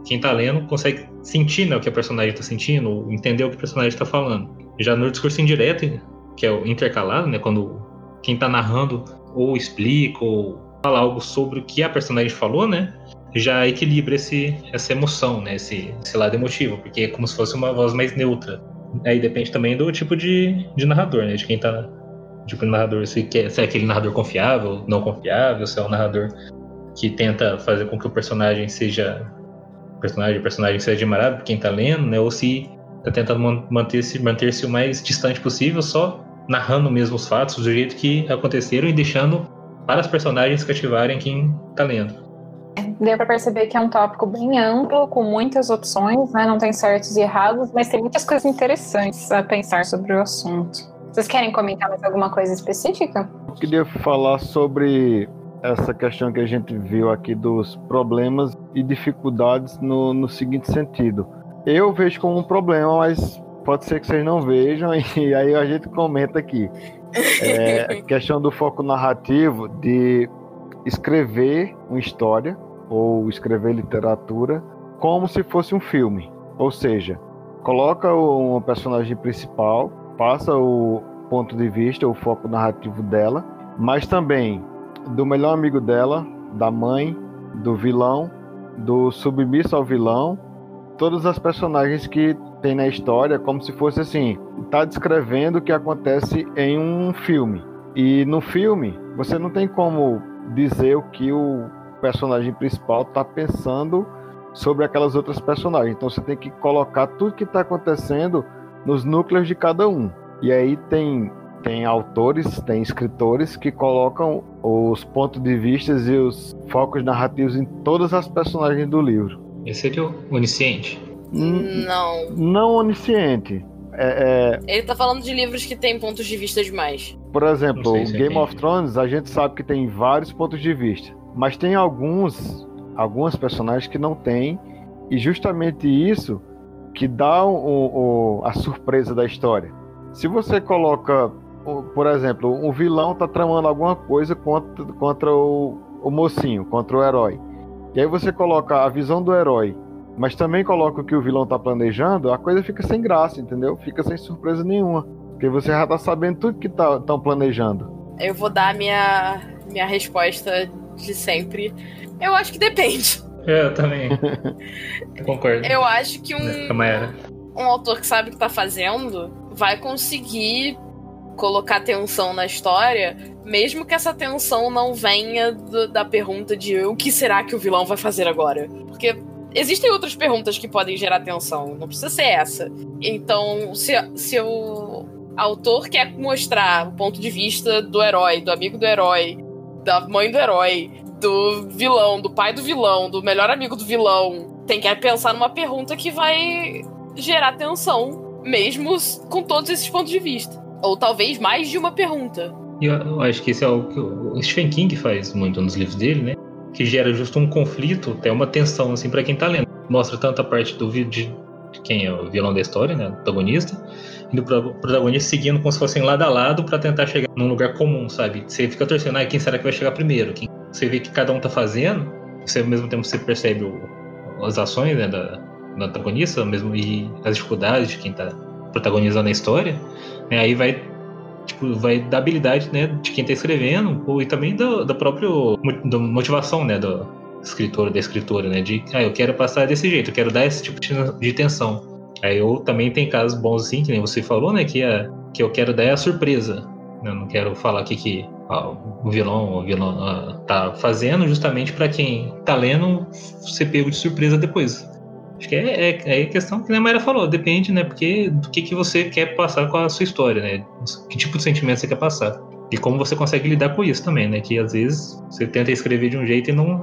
[0.06, 3.56] Quem tá lendo consegue sentir né, o que o personagem tá sentindo, entender o que
[3.56, 4.48] o personagem tá falando.
[4.78, 6.00] Já no discurso indireto,
[6.36, 7.38] que é o intercalado, né?
[7.38, 7.82] Quando
[8.22, 9.04] quem tá narrando
[9.34, 12.94] ou explica ou fala algo sobre o que a personagem falou, né?
[13.34, 15.56] Já equilibra esse, essa emoção, né?
[15.56, 18.62] Esse, esse lado emotivo, porque é como se fosse uma voz mais neutra.
[19.04, 21.34] Aí depende também do tipo de, de narrador, né?
[21.34, 21.88] De quem tá.
[22.46, 26.30] Tipo, narrador, se, quer, se é aquele narrador confiável, não confiável, se é um narrador
[26.98, 29.26] que tenta fazer com que o personagem seja.
[29.96, 32.20] O personagem, o personagem seja admirável por quem tá lendo, né?
[32.20, 32.70] Ou se
[33.04, 37.64] tá tentando man- manter-se manter o mais distante possível, só narrando mesmo os fatos do
[37.64, 39.46] jeito que aconteceram e deixando
[39.86, 42.14] para os personagens cativarem quem tá lendo.
[43.00, 46.46] Deu pra perceber que é um tópico bem amplo, com muitas opções, né?
[46.46, 50.78] Não tem certos e errados, mas tem muitas coisas interessantes a pensar sobre o assunto.
[51.12, 53.28] Vocês querem comentar mais alguma coisa específica?
[53.48, 55.28] Eu queria falar sobre
[55.62, 61.26] essa questão que a gente viu aqui dos problemas e dificuldades no, no seguinte sentido.
[61.66, 65.66] Eu vejo como um problema, mas pode ser que vocês não vejam e aí a
[65.66, 66.70] gente comenta aqui.
[67.42, 70.28] É, a questão do foco narrativo de
[70.86, 72.56] escrever uma história
[72.88, 74.62] ou escrever literatura
[74.98, 76.30] como se fosse um filme.
[76.56, 77.18] Ou seja,
[77.62, 83.44] coloca um personagem principal, passa o ponto de vista, o foco narrativo dela,
[83.78, 84.64] mas também
[85.14, 87.16] do melhor amigo dela, da mãe,
[87.62, 88.30] do vilão,
[88.78, 90.38] do submisso ao vilão,
[90.96, 94.38] todas as personagens que tem na história, como se fosse assim,
[94.70, 97.64] tá descrevendo o que acontece em um filme.
[97.94, 100.22] E no filme, você não tem como
[100.54, 101.66] dizer o que o
[102.00, 104.06] personagem principal está pensando
[104.52, 105.96] sobre aquelas outras personagens.
[105.96, 108.44] Então você tem que colocar tudo que está acontecendo
[108.84, 110.10] nos núcleos de cada um.
[110.40, 111.32] E aí tem
[111.62, 117.64] tem autores, tem escritores que colocam os pontos de vista e os focos narrativos em
[117.84, 119.40] todas as personagens do livro.
[119.66, 121.00] Esse seria o onisciente?
[121.32, 122.30] Não.
[122.30, 123.64] Não onisciente.
[123.92, 124.76] É, é...
[124.76, 127.18] Ele tá falando de livros que tem pontos de vista demais.
[127.32, 131.14] Por exemplo, Game of Thrones, a gente sabe que tem vários pontos de vista.
[131.34, 134.58] Mas tem alguns, algumas personagens que não tem.
[135.10, 136.40] E justamente isso
[136.94, 139.72] que dá o, o, a surpresa da história.
[140.12, 141.30] Se você coloca
[141.94, 147.04] por exemplo, um vilão tá tramando alguma coisa contra, contra o, o mocinho, contra o
[147.04, 147.40] herói.
[147.94, 149.76] E aí você coloca a visão do herói,
[150.16, 153.76] mas também coloca o que o vilão tá planejando, a coisa fica sem graça, entendeu?
[153.78, 155.06] Fica sem surpresa nenhuma.
[155.32, 158.16] Porque você já tá sabendo tudo que estão tá, planejando.
[158.18, 159.40] Eu vou dar minha,
[159.70, 161.72] minha resposta de sempre.
[162.20, 163.22] Eu acho que depende.
[163.46, 164.10] É, eu também.
[165.24, 165.64] concordo.
[165.64, 166.68] Eu acho que um,
[167.56, 170.76] um autor que sabe o que tá fazendo vai conseguir
[171.38, 176.96] colocar tensão na história, mesmo que essa tensão não venha do, da pergunta de o
[176.96, 178.68] que será que o vilão vai fazer agora.
[178.88, 179.16] Porque
[179.54, 182.70] existem outras perguntas que podem gerar tensão, não precisa ser essa.
[183.00, 188.76] Então, se, se o autor quer mostrar o ponto de vista do herói, do amigo
[188.76, 189.38] do herói,
[189.84, 194.64] da mãe do herói, do vilão, do pai do vilão, do melhor amigo do vilão,
[194.66, 196.82] tem que pensar numa pergunta que vai
[197.14, 198.96] gerar tensão, mesmo
[199.30, 200.67] com todos esses pontos de vista.
[200.82, 202.54] Ou talvez mais de uma pergunta.
[202.80, 205.96] Eu, eu acho que isso é algo que o Stephen King faz muito nos livros
[205.96, 206.34] dele, né?
[206.72, 209.66] Que gera justo um conflito, até uma tensão, assim, para quem tá lendo.
[209.88, 211.32] Mostra tanto a parte do de
[211.84, 213.08] quem é o vilão da história, né?
[213.08, 213.76] O protagonista,
[214.32, 217.74] e o protagonista seguindo como se fossem lado a lado para tentar chegar num lugar
[217.74, 218.44] comum, sabe?
[218.46, 220.32] Você fica torcendo, ah, quem será que vai chegar primeiro?
[220.32, 220.48] Quem...
[220.72, 222.10] Você vê que cada um tá fazendo,
[222.44, 225.36] você ao mesmo tempo você percebe o, as ações né, da,
[225.76, 228.26] do antagonista, mesmo e as dificuldades de quem tá
[228.72, 229.74] protagonizando a história,
[230.30, 230.82] né, aí vai
[231.46, 235.28] tipo, vai da habilidade né, de quem está escrevendo e também da, da própria
[235.84, 237.06] da motivação né, do
[237.42, 240.62] escritor da escritora, né, de ah, eu quero passar desse jeito, eu quero dar esse
[240.62, 241.98] tipo de tensão.
[242.22, 245.42] Aí eu também tem casos bons assim, que nem você falou, né, que, é, que
[245.42, 246.66] eu quero dar a surpresa.
[247.04, 248.70] Eu não quero falar aqui que ah,
[249.04, 253.96] o vilão, o vilão ah, tá fazendo justamente para quem tá lendo ser pego de
[253.96, 254.88] surpresa depois.
[255.38, 257.84] Acho que é, é, é questão que a Mayra falou, depende, né?
[257.84, 260.64] Porque do que, que você quer passar com a sua história, né?
[261.08, 262.40] Que tipo de sentimento você quer passar.
[262.70, 264.40] E como você consegue lidar com isso também, né?
[264.40, 266.82] Que às vezes você tenta escrever de um jeito e não,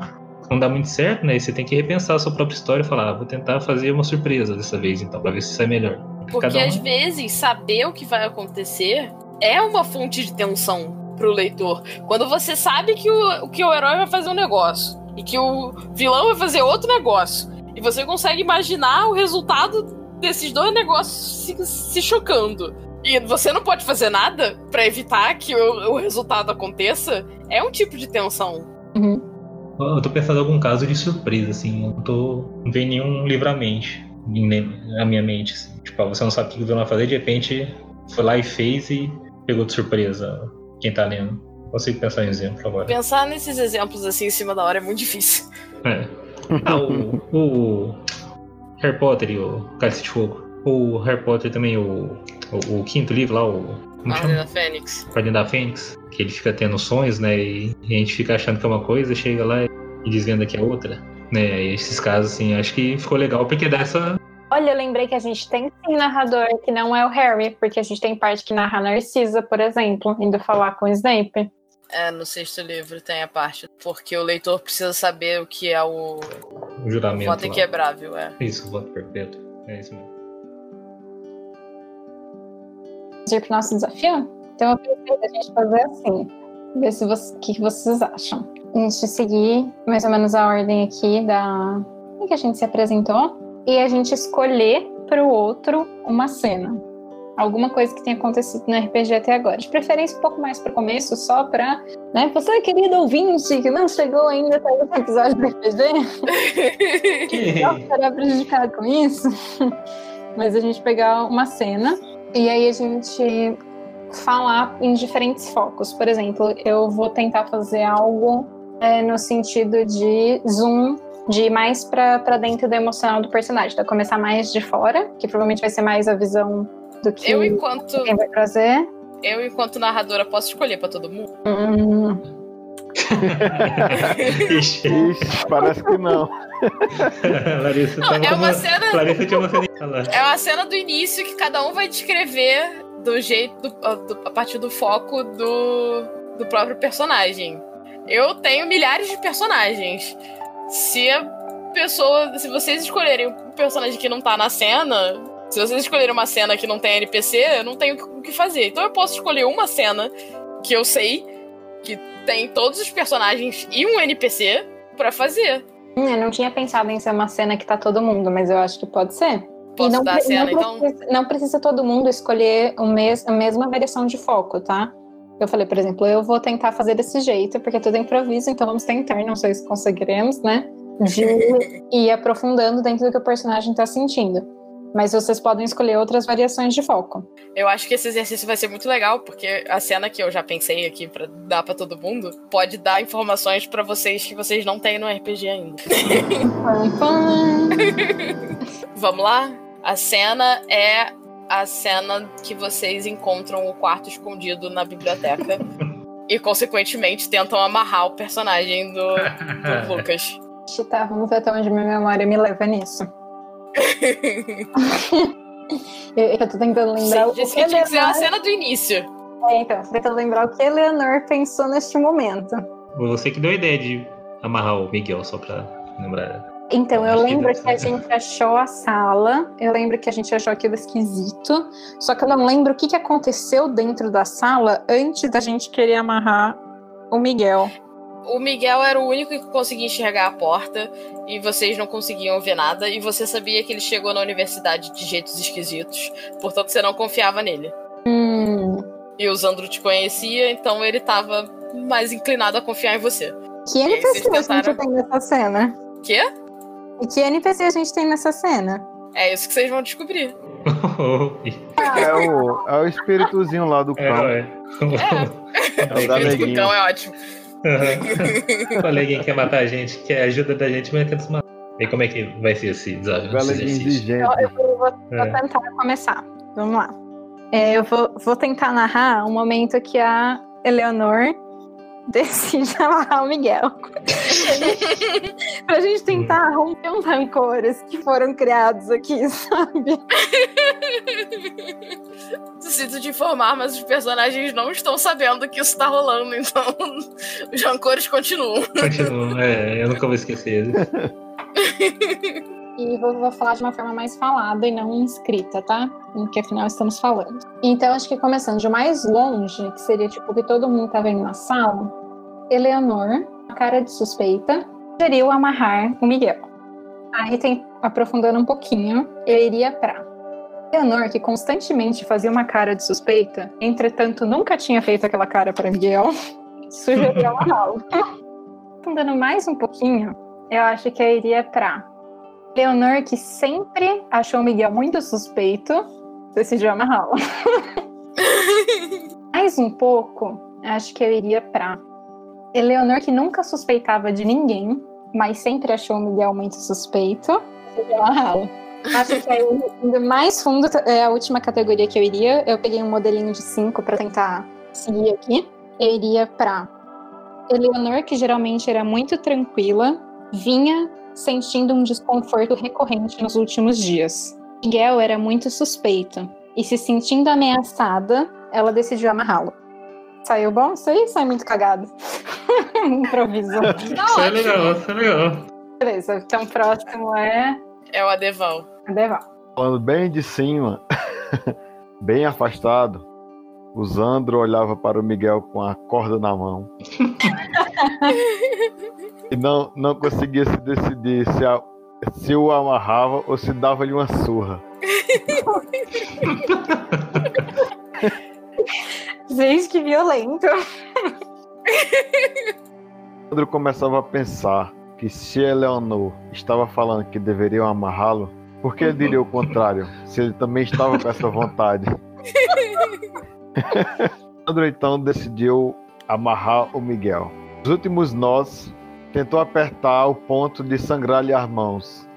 [0.49, 1.35] não dá muito certo, né?
[1.35, 3.91] E você tem que repensar a sua própria história e falar, ah, vou tentar fazer
[3.91, 5.99] uma surpresa dessa vez, então, pra ver se sai melhor.
[6.31, 6.65] Porque um...
[6.65, 11.83] às vezes saber o que vai acontecer é uma fonte de tensão pro leitor.
[12.07, 15.71] Quando você sabe que o, que o herói vai fazer um negócio e que o
[15.93, 19.83] vilão vai fazer outro negócio e você consegue imaginar o resultado
[20.19, 22.73] desses dois negócios se, se chocando.
[23.03, 27.25] E você não pode fazer nada para evitar que o, o, resultado aconteça.
[27.49, 28.65] É um tipo de tensão.
[28.95, 29.21] Uhum.
[29.79, 31.83] Eu tô pensando em algum caso de surpresa, assim.
[31.83, 32.61] Eu não tô.
[32.63, 33.87] Não vem nenhum livramento
[34.97, 35.53] na minha mente.
[35.53, 35.79] Assim.
[35.83, 37.75] Tipo, você não sabe o que o vilão vai fazer, de repente
[38.13, 39.11] foi lá e fez e
[39.45, 40.41] pegou de surpresa
[40.81, 41.39] quem tá lendo.
[41.71, 42.85] Consigo pensar em exemplo agora.
[42.85, 45.45] Pensar nesses exemplos assim em cima da hora é muito difícil.
[45.83, 46.24] É.
[46.65, 47.95] Ah, o, o
[48.81, 50.43] Harry Potter e o Cálice de Fogo.
[50.65, 52.17] O Harry Potter também, o,
[52.51, 53.95] o, o quinto livro lá, o.
[54.07, 55.07] Ordem da Fênix.
[55.15, 55.97] Ordem da Fênix.
[56.11, 57.37] Que ele fica tendo sonhos, né?
[57.37, 60.57] E, e, a gente fica achando que é uma coisa, chega lá e desvenda que
[60.57, 61.01] é outra.
[61.31, 61.63] Né?
[61.63, 64.19] E esses casos, assim, acho que ficou legal porque dá essa.
[64.51, 67.79] Olha, eu lembrei que a gente tem sim narrador que não é o Harry, porque
[67.79, 71.51] a gente tem parte que narra a Narcisa, por exemplo, indo falar com o Snape.
[71.89, 73.69] É, no sexto livro tem a parte.
[73.83, 76.19] Porque o leitor precisa saber o que é o.
[76.83, 77.29] O juramento.
[77.29, 78.33] O voto inquebrável, é.
[78.39, 79.41] Isso, o voto perpétuo.
[79.67, 80.15] É isso mesmo.
[83.11, 84.29] Vamos ir pro nosso desafio?
[84.55, 86.27] Então eu pensei a gente fazer assim.
[86.75, 88.53] Ver se você, o que vocês acham.
[88.75, 91.81] A gente seguir mais ou menos a ordem aqui da.
[92.27, 93.63] que a gente se apresentou.
[93.65, 96.94] E a gente escolher para o outro uma cena
[97.37, 99.57] alguma coisa que tenha acontecido no RPG até agora.
[99.57, 101.83] De preferência um pouco mais para o começo, só para,
[102.13, 105.93] né, você querido ouvinte que não chegou ainda até esse episódio do RPG,
[107.61, 109.29] não será prejudicado com isso.
[110.37, 111.97] Mas a gente pegar uma cena
[112.33, 113.57] e aí a gente
[114.11, 115.93] falar em diferentes focos.
[115.93, 118.45] Por exemplo, eu vou tentar fazer algo
[118.79, 123.71] é, no sentido de zoom de ir mais para dentro do emocional do personagem.
[123.73, 126.67] Então, começar mais de fora, que provavelmente vai ser mais a visão
[127.03, 128.87] do que eu, enquanto, quem vai trazer.
[129.23, 131.33] Eu, enquanto narradora, posso escolher para todo mundo?
[131.45, 132.21] Hum.
[134.57, 134.89] Ixi,
[135.49, 136.29] parece que não.
[137.63, 139.65] Larissa, Não, tava é uma cena- Larissa tinha uma cena.
[140.11, 143.55] É uma cena do início que cada um vai descrever do jeito.
[143.61, 143.69] do-
[144.07, 146.03] do- a partir do foco do,
[146.37, 147.61] do próprio personagem.
[148.07, 150.15] Eu tenho milhares de personagens.
[150.69, 151.23] Se a
[151.73, 152.37] pessoa.
[152.39, 155.21] Se vocês escolherem um personagem que não tá na cena.
[155.55, 158.67] Se vocês escolherem uma cena que não tem NPC, eu não tenho o que fazer.
[158.67, 160.11] Então eu posso escolher uma cena
[160.61, 161.25] que eu sei
[161.81, 164.65] que tem todos os personagens e um NPC
[164.97, 165.63] pra fazer.
[165.95, 168.57] Hum, Eu não tinha pensado em ser uma cena que tá todo mundo, mas eu
[168.57, 169.47] acho que pode ser.
[169.77, 170.79] Posso não, dar a cena, não então?
[170.79, 174.91] precisa, não precisa todo mundo escolher o mes, a mesma variação de foco, tá?
[175.39, 178.67] Eu falei, por exemplo, eu vou tentar fazer desse jeito, porque tudo é improviso, então
[178.67, 180.69] vamos tentar, não sei se conseguiremos, né?
[180.99, 181.23] De
[181.97, 184.54] ir aprofundando dentro do que o personagem tá sentindo.
[184.95, 187.29] Mas vocês podem escolher outras variações de foco.
[187.53, 190.41] Eu acho que esse exercício vai ser muito legal, porque a cena que eu já
[190.41, 194.79] pensei aqui pra dar pra todo mundo pode dar informações pra vocês que vocês não
[194.79, 195.83] têm no RPG ainda.
[198.95, 199.51] Vamos lá?
[199.83, 201.11] A cena é
[201.49, 205.59] a cena que vocês encontram o quarto escondido na biblioteca.
[206.29, 210.39] e, consequentemente, tentam amarrar o personagem do, do Lucas.
[210.89, 213.05] Tá, vamos ver até onde minha memória me leva nisso.
[216.15, 218.39] eu, eu tô tentando lembrar Sim, o que disse que tinha que ser a cena
[218.39, 219.05] do início.
[219.49, 222.55] É, então, tô tentando lembrar o que Eleanor pensou neste momento.
[222.97, 224.07] Você que deu a ideia de
[224.41, 225.65] amarrar o Miguel, só pra
[225.99, 226.53] lembrar.
[226.71, 230.09] Então, eu Acho que lembro deve que a gente achou a sala, eu lembro que
[230.09, 231.69] a gente achou aquilo esquisito,
[231.99, 235.69] só que eu não lembro o que, que aconteceu dentro da sala antes da gente
[235.69, 236.57] querer amarrar
[237.11, 237.69] o Miguel.
[238.27, 240.89] O Miguel era o único que conseguia enxergar a porta
[241.27, 242.87] e vocês não conseguiam ver nada.
[242.89, 246.11] E você sabia que ele chegou na universidade de jeitos esquisitos,
[246.41, 247.71] portanto você não confiava nele.
[248.07, 248.83] Hum,
[249.17, 253.33] E o Zandro te conhecia, então ele tava mais inclinado a confiar em você.
[253.71, 255.75] que NPC vocês a gente tentaram- tem nessa cena?
[256.03, 256.21] Quê?
[257.01, 258.85] E que NPC a gente tem nessa cena?
[259.15, 260.35] É isso que vocês vão descobrir.
[261.97, 264.27] É o, é o espíritozinho lá do É, cão.
[264.27, 264.47] é.
[265.77, 266.55] É o da O neguinha.
[266.55, 267.13] cão é ótimo.
[268.81, 271.45] Falei quem quer matar a gente, quer ajuda da gente, mas tenta se matar.
[271.79, 273.35] E como é que vai ser esse desafio?
[273.37, 274.15] esse exercício?
[274.15, 275.25] Eu, eu vou, vou É.
[275.41, 276.23] tentar começar.
[276.55, 276.89] Vamos lá.
[277.51, 281.35] É, eu vou, vou tentar narrar um momento que a Eleanor
[282.07, 283.71] decide amarrar o Miguel.
[285.67, 289.99] pra gente tentar romper uns rancores que foram criados aqui, sabe?
[292.67, 296.63] Sinto te informar, mas os personagens não estão sabendo que isso tá rolando, então
[297.53, 298.63] os rancores continuam.
[298.79, 300.65] Continua, é, eu nunca vou esquecer.
[302.77, 305.89] E vou, vou falar de uma forma mais falada e não escrita, tá?
[306.11, 307.39] Porque afinal estamos falando.
[307.63, 311.01] Então, acho que começando de mais longe, que seria tipo o que todo mundo tá
[311.01, 311.89] vendo na sala,
[312.51, 314.65] Eleanor, a cara de suspeita,
[314.99, 316.37] sugeriu amarrar o Miguel.
[317.13, 320.04] Aí tem, aprofundando um pouquinho, eu iria pra
[320.71, 325.71] Eleanor, que constantemente fazia uma cara de suspeita, entretanto nunca tinha feito aquela cara para
[325.71, 326.11] Miguel,
[326.69, 327.83] sugeriu amarrá-lo.
[327.91, 330.15] Aprofundando mais um pouquinho,
[330.49, 331.85] eu acho que eu iria pra
[332.55, 335.73] Leonor, que sempre achou o Miguel muito suspeito,
[336.33, 337.15] decidiu amarrá-lo.
[339.33, 341.77] Mais um pouco, acho que eu iria pra
[342.53, 344.81] Eleonor, que nunca suspeitava de ninguém,
[345.13, 347.41] mas sempre achou o Miguel muito suspeito,
[347.75, 348.64] decidiu amarrá-lo.
[348.93, 349.43] Acho que aí,
[349.83, 352.43] indo mais fundo é a última categoria que eu iria.
[352.47, 355.47] Eu peguei um modelinho de cinco para tentar seguir aqui.
[355.79, 356.67] Eu iria pra
[357.49, 359.99] Eleonor, que geralmente era muito tranquila,
[360.33, 364.37] vinha sentindo um desconforto recorrente nos últimos dias.
[364.63, 369.53] Miguel era muito suspeito e, se sentindo ameaçada, ela decidiu amarrá-lo.
[370.23, 370.73] Saiu bom?
[370.73, 371.87] Isso aí sai muito cagado.
[372.83, 373.51] Improviso.
[373.51, 375.31] Isso é legal, isso é legal.
[375.79, 377.59] Beleza, então próximo é
[377.95, 378.65] É o Adeval.
[378.93, 379.19] Deval.
[379.55, 380.81] Falando bem de cima,
[382.01, 383.07] bem afastado,
[383.73, 386.69] o Zandro olhava para o Miguel com a corda na mão.
[389.31, 391.63] e não, não conseguia se decidir se, a-
[392.11, 394.61] se o amarrava ou se dava-lhe uma surra.
[399.29, 400.47] Gente, que violento.
[403.29, 408.29] Zandro começava a pensar que se Eleanor estava falando que deveriam amarrá-lo,
[408.61, 411.85] por que ele diria o contrário, se ele também estava com essa vontade?
[414.47, 415.75] Sandro então decidiu
[416.07, 417.31] amarrar o Miguel.
[417.63, 418.73] Os últimos nós
[419.11, 422.07] tentou apertar o ponto de sangrar-lhe as mãos.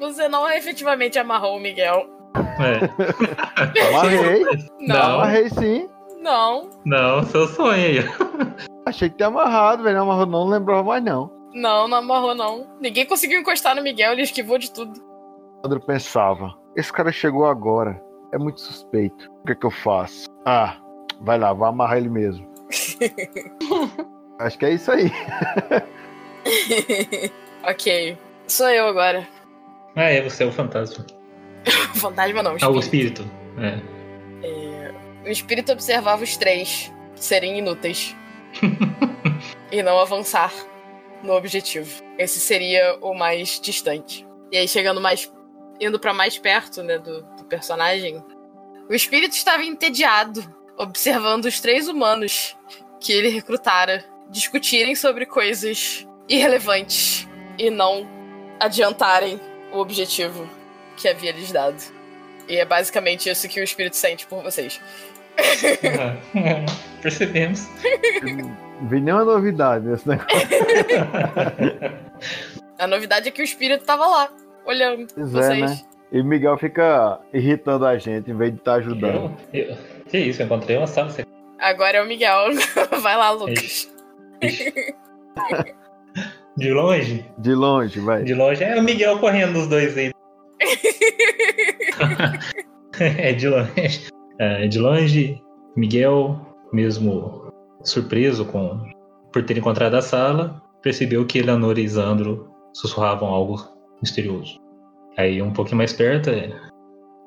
[0.00, 2.06] Você não efetivamente amarrou o Miguel.
[2.34, 2.88] É.
[3.88, 4.44] Amarrei,
[4.80, 5.88] Não, amarrei sim.
[6.22, 6.70] não.
[6.84, 7.98] Não, seu sonho aí.
[8.86, 9.96] Achei que tinha amarrado, velho.
[9.96, 11.30] Não amarrou não, não lembrava mais não.
[11.52, 12.66] Não, não amarrou, não.
[12.80, 14.92] Ninguém conseguiu encostar no Miguel, ele esquivou de tudo.
[15.62, 18.02] Sandro pensava, esse cara chegou agora.
[18.32, 19.30] É muito suspeito.
[19.42, 20.26] O que é que eu faço?
[20.46, 20.78] Ah,
[21.20, 22.50] vai lá, vai amarrar ele mesmo.
[24.40, 25.10] Acho que é isso aí.
[27.64, 28.16] ok.
[28.46, 29.26] Sou eu agora.
[29.94, 31.04] Ah, é, você é o fantasma.
[31.94, 33.22] Fantasma não, Ah, o espírito.
[33.22, 33.30] espírito.
[33.58, 34.46] É.
[34.46, 34.94] É,
[35.24, 38.16] O espírito observava os três serem inúteis
[39.70, 40.52] e não avançar
[41.22, 42.02] no objetivo.
[42.18, 44.26] Esse seria o mais distante.
[44.50, 45.32] E aí, chegando mais.
[45.80, 48.22] indo pra mais perto, né, do, do personagem,
[48.88, 50.44] o espírito estava entediado,
[50.76, 52.56] observando os três humanos
[53.00, 58.08] que ele recrutara discutirem sobre coisas irrelevantes e não
[58.58, 59.40] adiantarem
[59.72, 60.48] o objetivo
[60.96, 61.82] que havia lhes dado.
[62.48, 64.80] E é basicamente isso que o espírito sente por vocês.
[65.98, 66.16] Ah,
[67.02, 67.66] Percebemos.
[68.82, 70.28] Não vi nenhuma novidade nesse negócio.
[72.78, 74.28] A novidade é que o espírito tava lá,
[74.66, 75.70] olhando Pois é, vocês.
[75.70, 75.80] né?
[76.10, 79.32] E Miguel fica irritando a gente em vez de estar ajudando.
[79.52, 79.76] Eu, eu,
[80.08, 81.30] que isso, eu encontrei uma sala secreta.
[81.60, 82.48] Agora é o Miguel.
[83.00, 83.88] Vai lá, Lucas.
[86.56, 87.24] De longe?
[87.38, 88.24] De longe, vai.
[88.24, 90.12] De longe é o Miguel correndo dos dois aí.
[92.98, 94.08] é de longe.
[94.38, 95.42] É, de longe,
[95.76, 96.40] Miguel,
[96.72, 97.41] mesmo
[97.84, 98.80] surpreso com
[99.32, 103.66] por ter encontrado a sala, percebeu que Eleanor e Isandro sussurravam algo
[104.00, 104.58] misterioso.
[105.16, 106.50] Aí um pouquinho mais perto, é,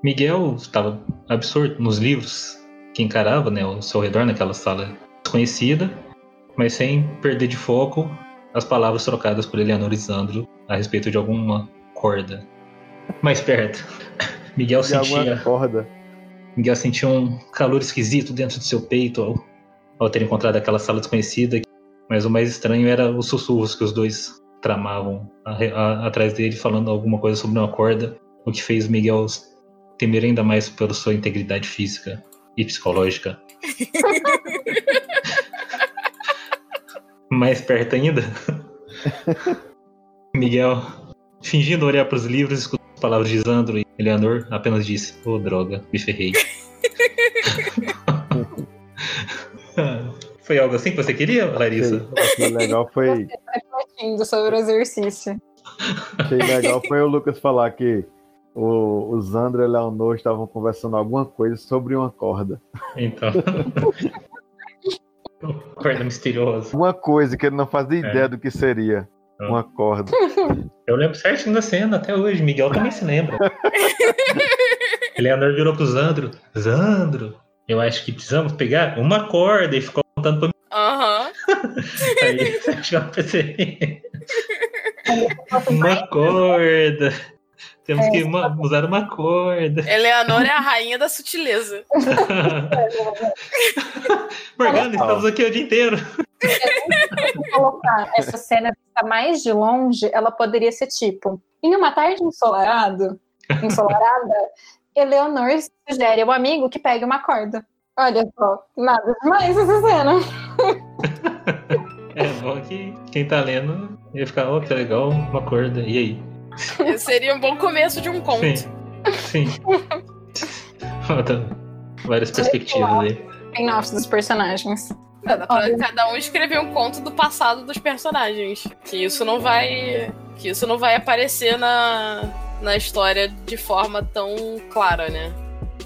[0.04, 2.58] Miguel estava absorto nos livros
[2.94, 5.92] que encarava né, ao seu redor naquela sala desconhecida,
[6.58, 8.10] mas sem perder de foco
[8.54, 12.46] as palavras trocadas por Eleanor e Isandro a respeito de alguma corda.
[13.22, 13.86] Mais perto,
[14.56, 15.88] Miguel De sentia, corda.
[16.56, 19.46] Miguel sentia um calor esquisito dentro do seu peito ao,
[20.00, 21.62] ao ter encontrado aquela sala desconhecida.
[22.10, 26.56] Mas o mais estranho era os sussurros que os dois tramavam a- a- atrás dele,
[26.56, 29.26] falando alguma coisa sobre uma corda, o que fez Miguel
[29.98, 32.24] temer ainda mais pela sua integridade física
[32.58, 33.40] e psicológica.
[37.32, 38.22] mais perto ainda,
[40.36, 40.82] Miguel,
[41.42, 45.38] fingindo olhar para os livros, escutou as palavras de Isandro e Eleanor, apenas disse: Ô
[45.40, 46.32] droga, me ferrei.
[50.46, 52.08] Foi algo assim que você queria, Larissa?
[52.18, 55.42] Achei legal foi, Refletindo sobre o exercício.
[56.20, 58.06] achei legal foi o Lucas falar que
[58.54, 62.62] o, o Zandro e a Leonor estavam conversando alguma coisa sobre uma corda.
[62.96, 63.32] Então.
[65.76, 66.76] Corda misteriosa.
[66.76, 68.10] Uma coisa que ele não fazia É.
[68.10, 69.08] ideia do que seria.
[69.40, 69.50] Não.
[69.50, 70.10] Uma corda.
[70.88, 72.42] Eu lembro certinho da cena até hoje.
[72.42, 73.38] Miguel também se lembra.
[75.18, 76.32] Eleanor virou pro Zandro.
[76.58, 77.36] Zandro,
[77.68, 80.54] eu acho que precisamos pegar uma corda e ficou apontando pra mim.
[80.72, 81.32] Aham.
[82.24, 82.60] Aí
[83.14, 84.02] você?
[85.70, 87.14] Uma corda.
[87.86, 89.82] Temos que uma- usar uma corda.
[89.88, 91.86] Eleanor é a rainha da sutileza.
[94.58, 95.98] Morgana, estamos aqui o dia inteiro.
[97.54, 103.20] colocar essa cena vista mais de longe, ela poderia ser tipo: em uma tarde ensolarado,
[103.64, 104.34] ensolarada,
[104.96, 105.50] Eleonor
[105.88, 107.64] sugere ao amigo que pegue uma corda.
[107.98, 110.14] Olha só, nada demais essa cena.
[112.16, 115.82] É bom que quem tá lendo ia ficar, ó, que legal, uma corda.
[115.82, 116.24] E aí?
[116.88, 118.40] Esse seria um bom começo de um conto.
[118.42, 118.56] Sim.
[119.14, 119.48] Sim.
[122.06, 123.26] Várias perspectivas aí.
[123.56, 124.90] Em off dos personagens.
[125.26, 125.78] Dá pra Olha.
[125.78, 128.66] cada um escrever um conto do passado dos personagens.
[128.86, 130.14] Que isso não vai.
[130.38, 132.24] Que isso não vai aparecer na,
[132.62, 134.36] na história de forma tão
[134.70, 135.34] clara, né?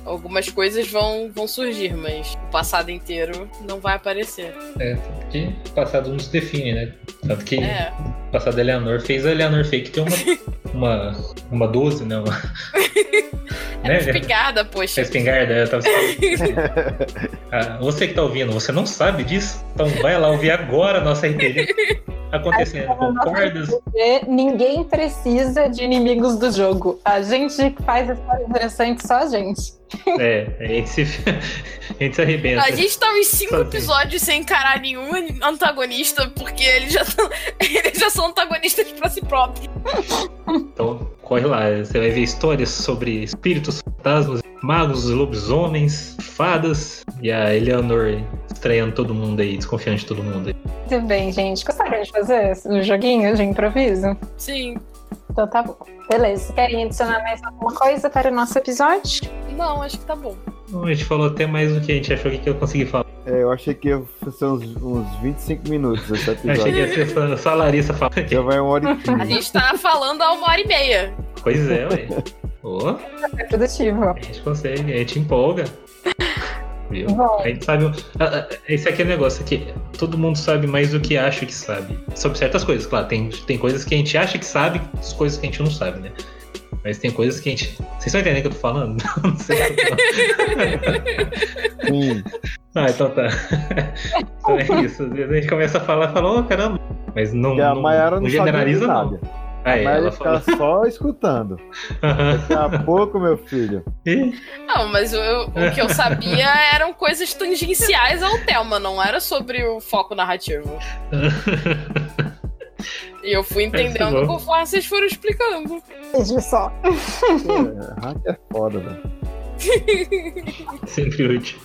[0.06, 4.56] Algumas coisas vão, vão surgir, mas o passado inteiro não vai aparecer.
[4.80, 6.93] É, porque o passado nos define, né?
[7.28, 7.91] Tanto que É.
[8.28, 10.16] o passado da Eleanor fez a Eleanor Fake ter uma,
[10.74, 11.16] uma,
[11.52, 12.18] uma 12, né?
[12.18, 12.41] Uma,
[13.84, 14.00] Era né?
[14.12, 15.02] espingarda, A poxa.
[15.02, 15.84] espingarda, eu tava
[17.52, 19.64] ah, Você que tá ouvindo, você não sabe disso?
[19.74, 21.68] Então vai lá ouvir agora a nossa RPG
[22.32, 22.88] acontecendo.
[22.95, 23.70] Com cordas.
[23.70, 27.00] Porque ninguém precisa de inimigos do jogo.
[27.06, 29.78] A gente faz a história interessante só a gente.
[30.19, 31.01] É, a gente se,
[31.99, 32.63] a gente se arrebenta.
[32.63, 33.69] A gente tá uns cinco Sozinho.
[33.69, 35.09] episódios sem encarar nenhum
[35.43, 37.29] antagonista, porque eles já, tão,
[37.59, 39.69] eles já são antagonistas pra si próprios.
[40.47, 47.55] Então, corre lá, você vai ver histórias sobre espíritos, fantasmas, magos, lobisomens, fadas e a
[47.55, 48.21] Eleanor
[48.51, 50.55] estranhando todo mundo aí, desconfiando de todo mundo aí.
[50.89, 51.63] Muito bem, gente.
[51.63, 54.17] Gostaria de fazer um joguinho de improviso?
[54.37, 54.77] Sim.
[55.30, 55.77] Então tá bom.
[56.09, 56.51] Beleza.
[56.53, 59.30] Querem adicionar mais alguma coisa para o nosso episódio?
[59.55, 60.36] Não, acho que tá bom.
[60.69, 63.05] Bom, a gente falou até mais do que a gente achou que eu consegui falar.
[63.25, 64.01] É, eu achei que ia
[64.32, 66.61] ser uns, uns 25 minutos esse episódio.
[66.61, 68.27] Achei que ia ser só, só a Larissa falando.
[68.27, 69.34] Já vai uma hora e A quinze.
[69.34, 71.13] gente tá falando há uma hora e meia.
[71.43, 72.07] Pois é, ué.
[72.63, 72.89] Ô,
[73.38, 74.03] É produtivo.
[74.09, 75.65] a gente consegue, a gente empolga.
[76.89, 77.07] Viu?
[77.07, 77.39] Bom.
[77.43, 77.91] A gente sabe.
[78.67, 79.67] Esse aqui é o negócio aqui.
[79.97, 81.97] Todo mundo sabe mais do que acha que sabe.
[82.15, 83.07] Sobre certas coisas, claro.
[83.07, 85.71] Tem, tem coisas que a gente acha que sabe, as coisas que a gente não
[85.71, 86.11] sabe, né?
[86.83, 87.75] Mas tem coisas que a gente.
[87.75, 89.03] Vocês estão entendendo o que eu tô falando?
[89.21, 89.57] Não sei
[91.87, 92.23] eu Sim.
[92.75, 93.27] Ah, então tá.
[94.39, 95.03] Então é isso.
[95.03, 96.79] Às vezes a gente começa a falar e fala, ô caramba.
[97.15, 99.19] Mas não, não, não não generaliza, não.
[99.64, 101.60] É, Mas ela ele fica só escutando.
[102.01, 103.84] Daqui a pouco, meu filho.
[104.68, 109.64] Não, mas o, o que eu sabia eram coisas tangenciais ao tema, não era sobre
[109.64, 110.78] o foco narrativo.
[113.22, 115.84] E eu fui entendendo É, conforme vocês foram explicando.
[116.14, 116.72] Veja só.
[116.82, 119.01] É, hack é foda, velho.
[120.88, 121.60] Sempre útil.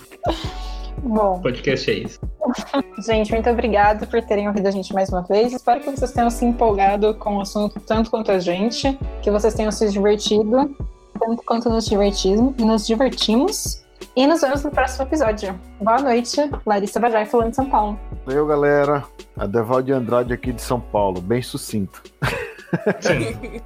[1.03, 2.19] Bom, Podcast é isso.
[3.05, 5.53] gente, muito obrigada por terem ouvido a gente mais uma vez.
[5.53, 9.53] Espero que vocês tenham se empolgado com o assunto tanto quanto a gente, que vocês
[9.53, 10.75] tenham se divertido,
[11.19, 13.83] tanto quanto nos divertimos, nos divertimos.
[14.15, 15.59] E nos vemos no próximo episódio.
[15.81, 17.99] Boa noite, Larissa Bajai falando de São Paulo.
[18.25, 19.03] Valeu, galera.
[19.35, 21.19] Adeval de Andrade aqui de São Paulo.
[21.19, 22.01] Bem sucinto.
[23.01, 23.61] Sim.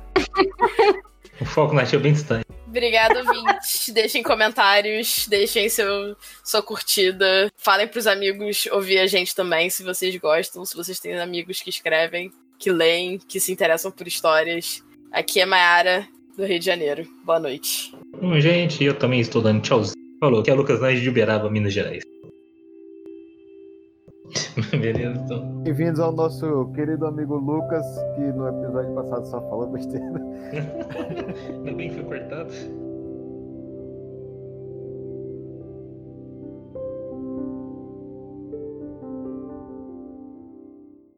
[1.42, 2.46] o foco nativo é bem distante.
[2.68, 3.90] Obrigada, ouvintes.
[3.94, 7.52] deixem comentários, deixem seu, sua curtida.
[7.58, 11.70] Falem pros amigos ouvir a gente também, se vocês gostam, se vocês têm amigos que
[11.70, 14.84] escrevem, que leem, que se interessam por histórias.
[15.12, 17.08] Aqui é Mayara, do Rio de Janeiro.
[17.26, 17.92] Boa noite.
[18.22, 19.96] Bom, gente, eu também estou dando tchauzinho.
[20.20, 22.04] Falou, que é Lucas Nage de Uberaba, Minas Gerais.
[24.72, 25.46] Beleza, então.
[25.64, 30.06] Bem-vindos ao nosso querido amigo Lucas, que no episódio passado só falou besteira.
[31.50, 32.54] Ainda bem que foi cortado.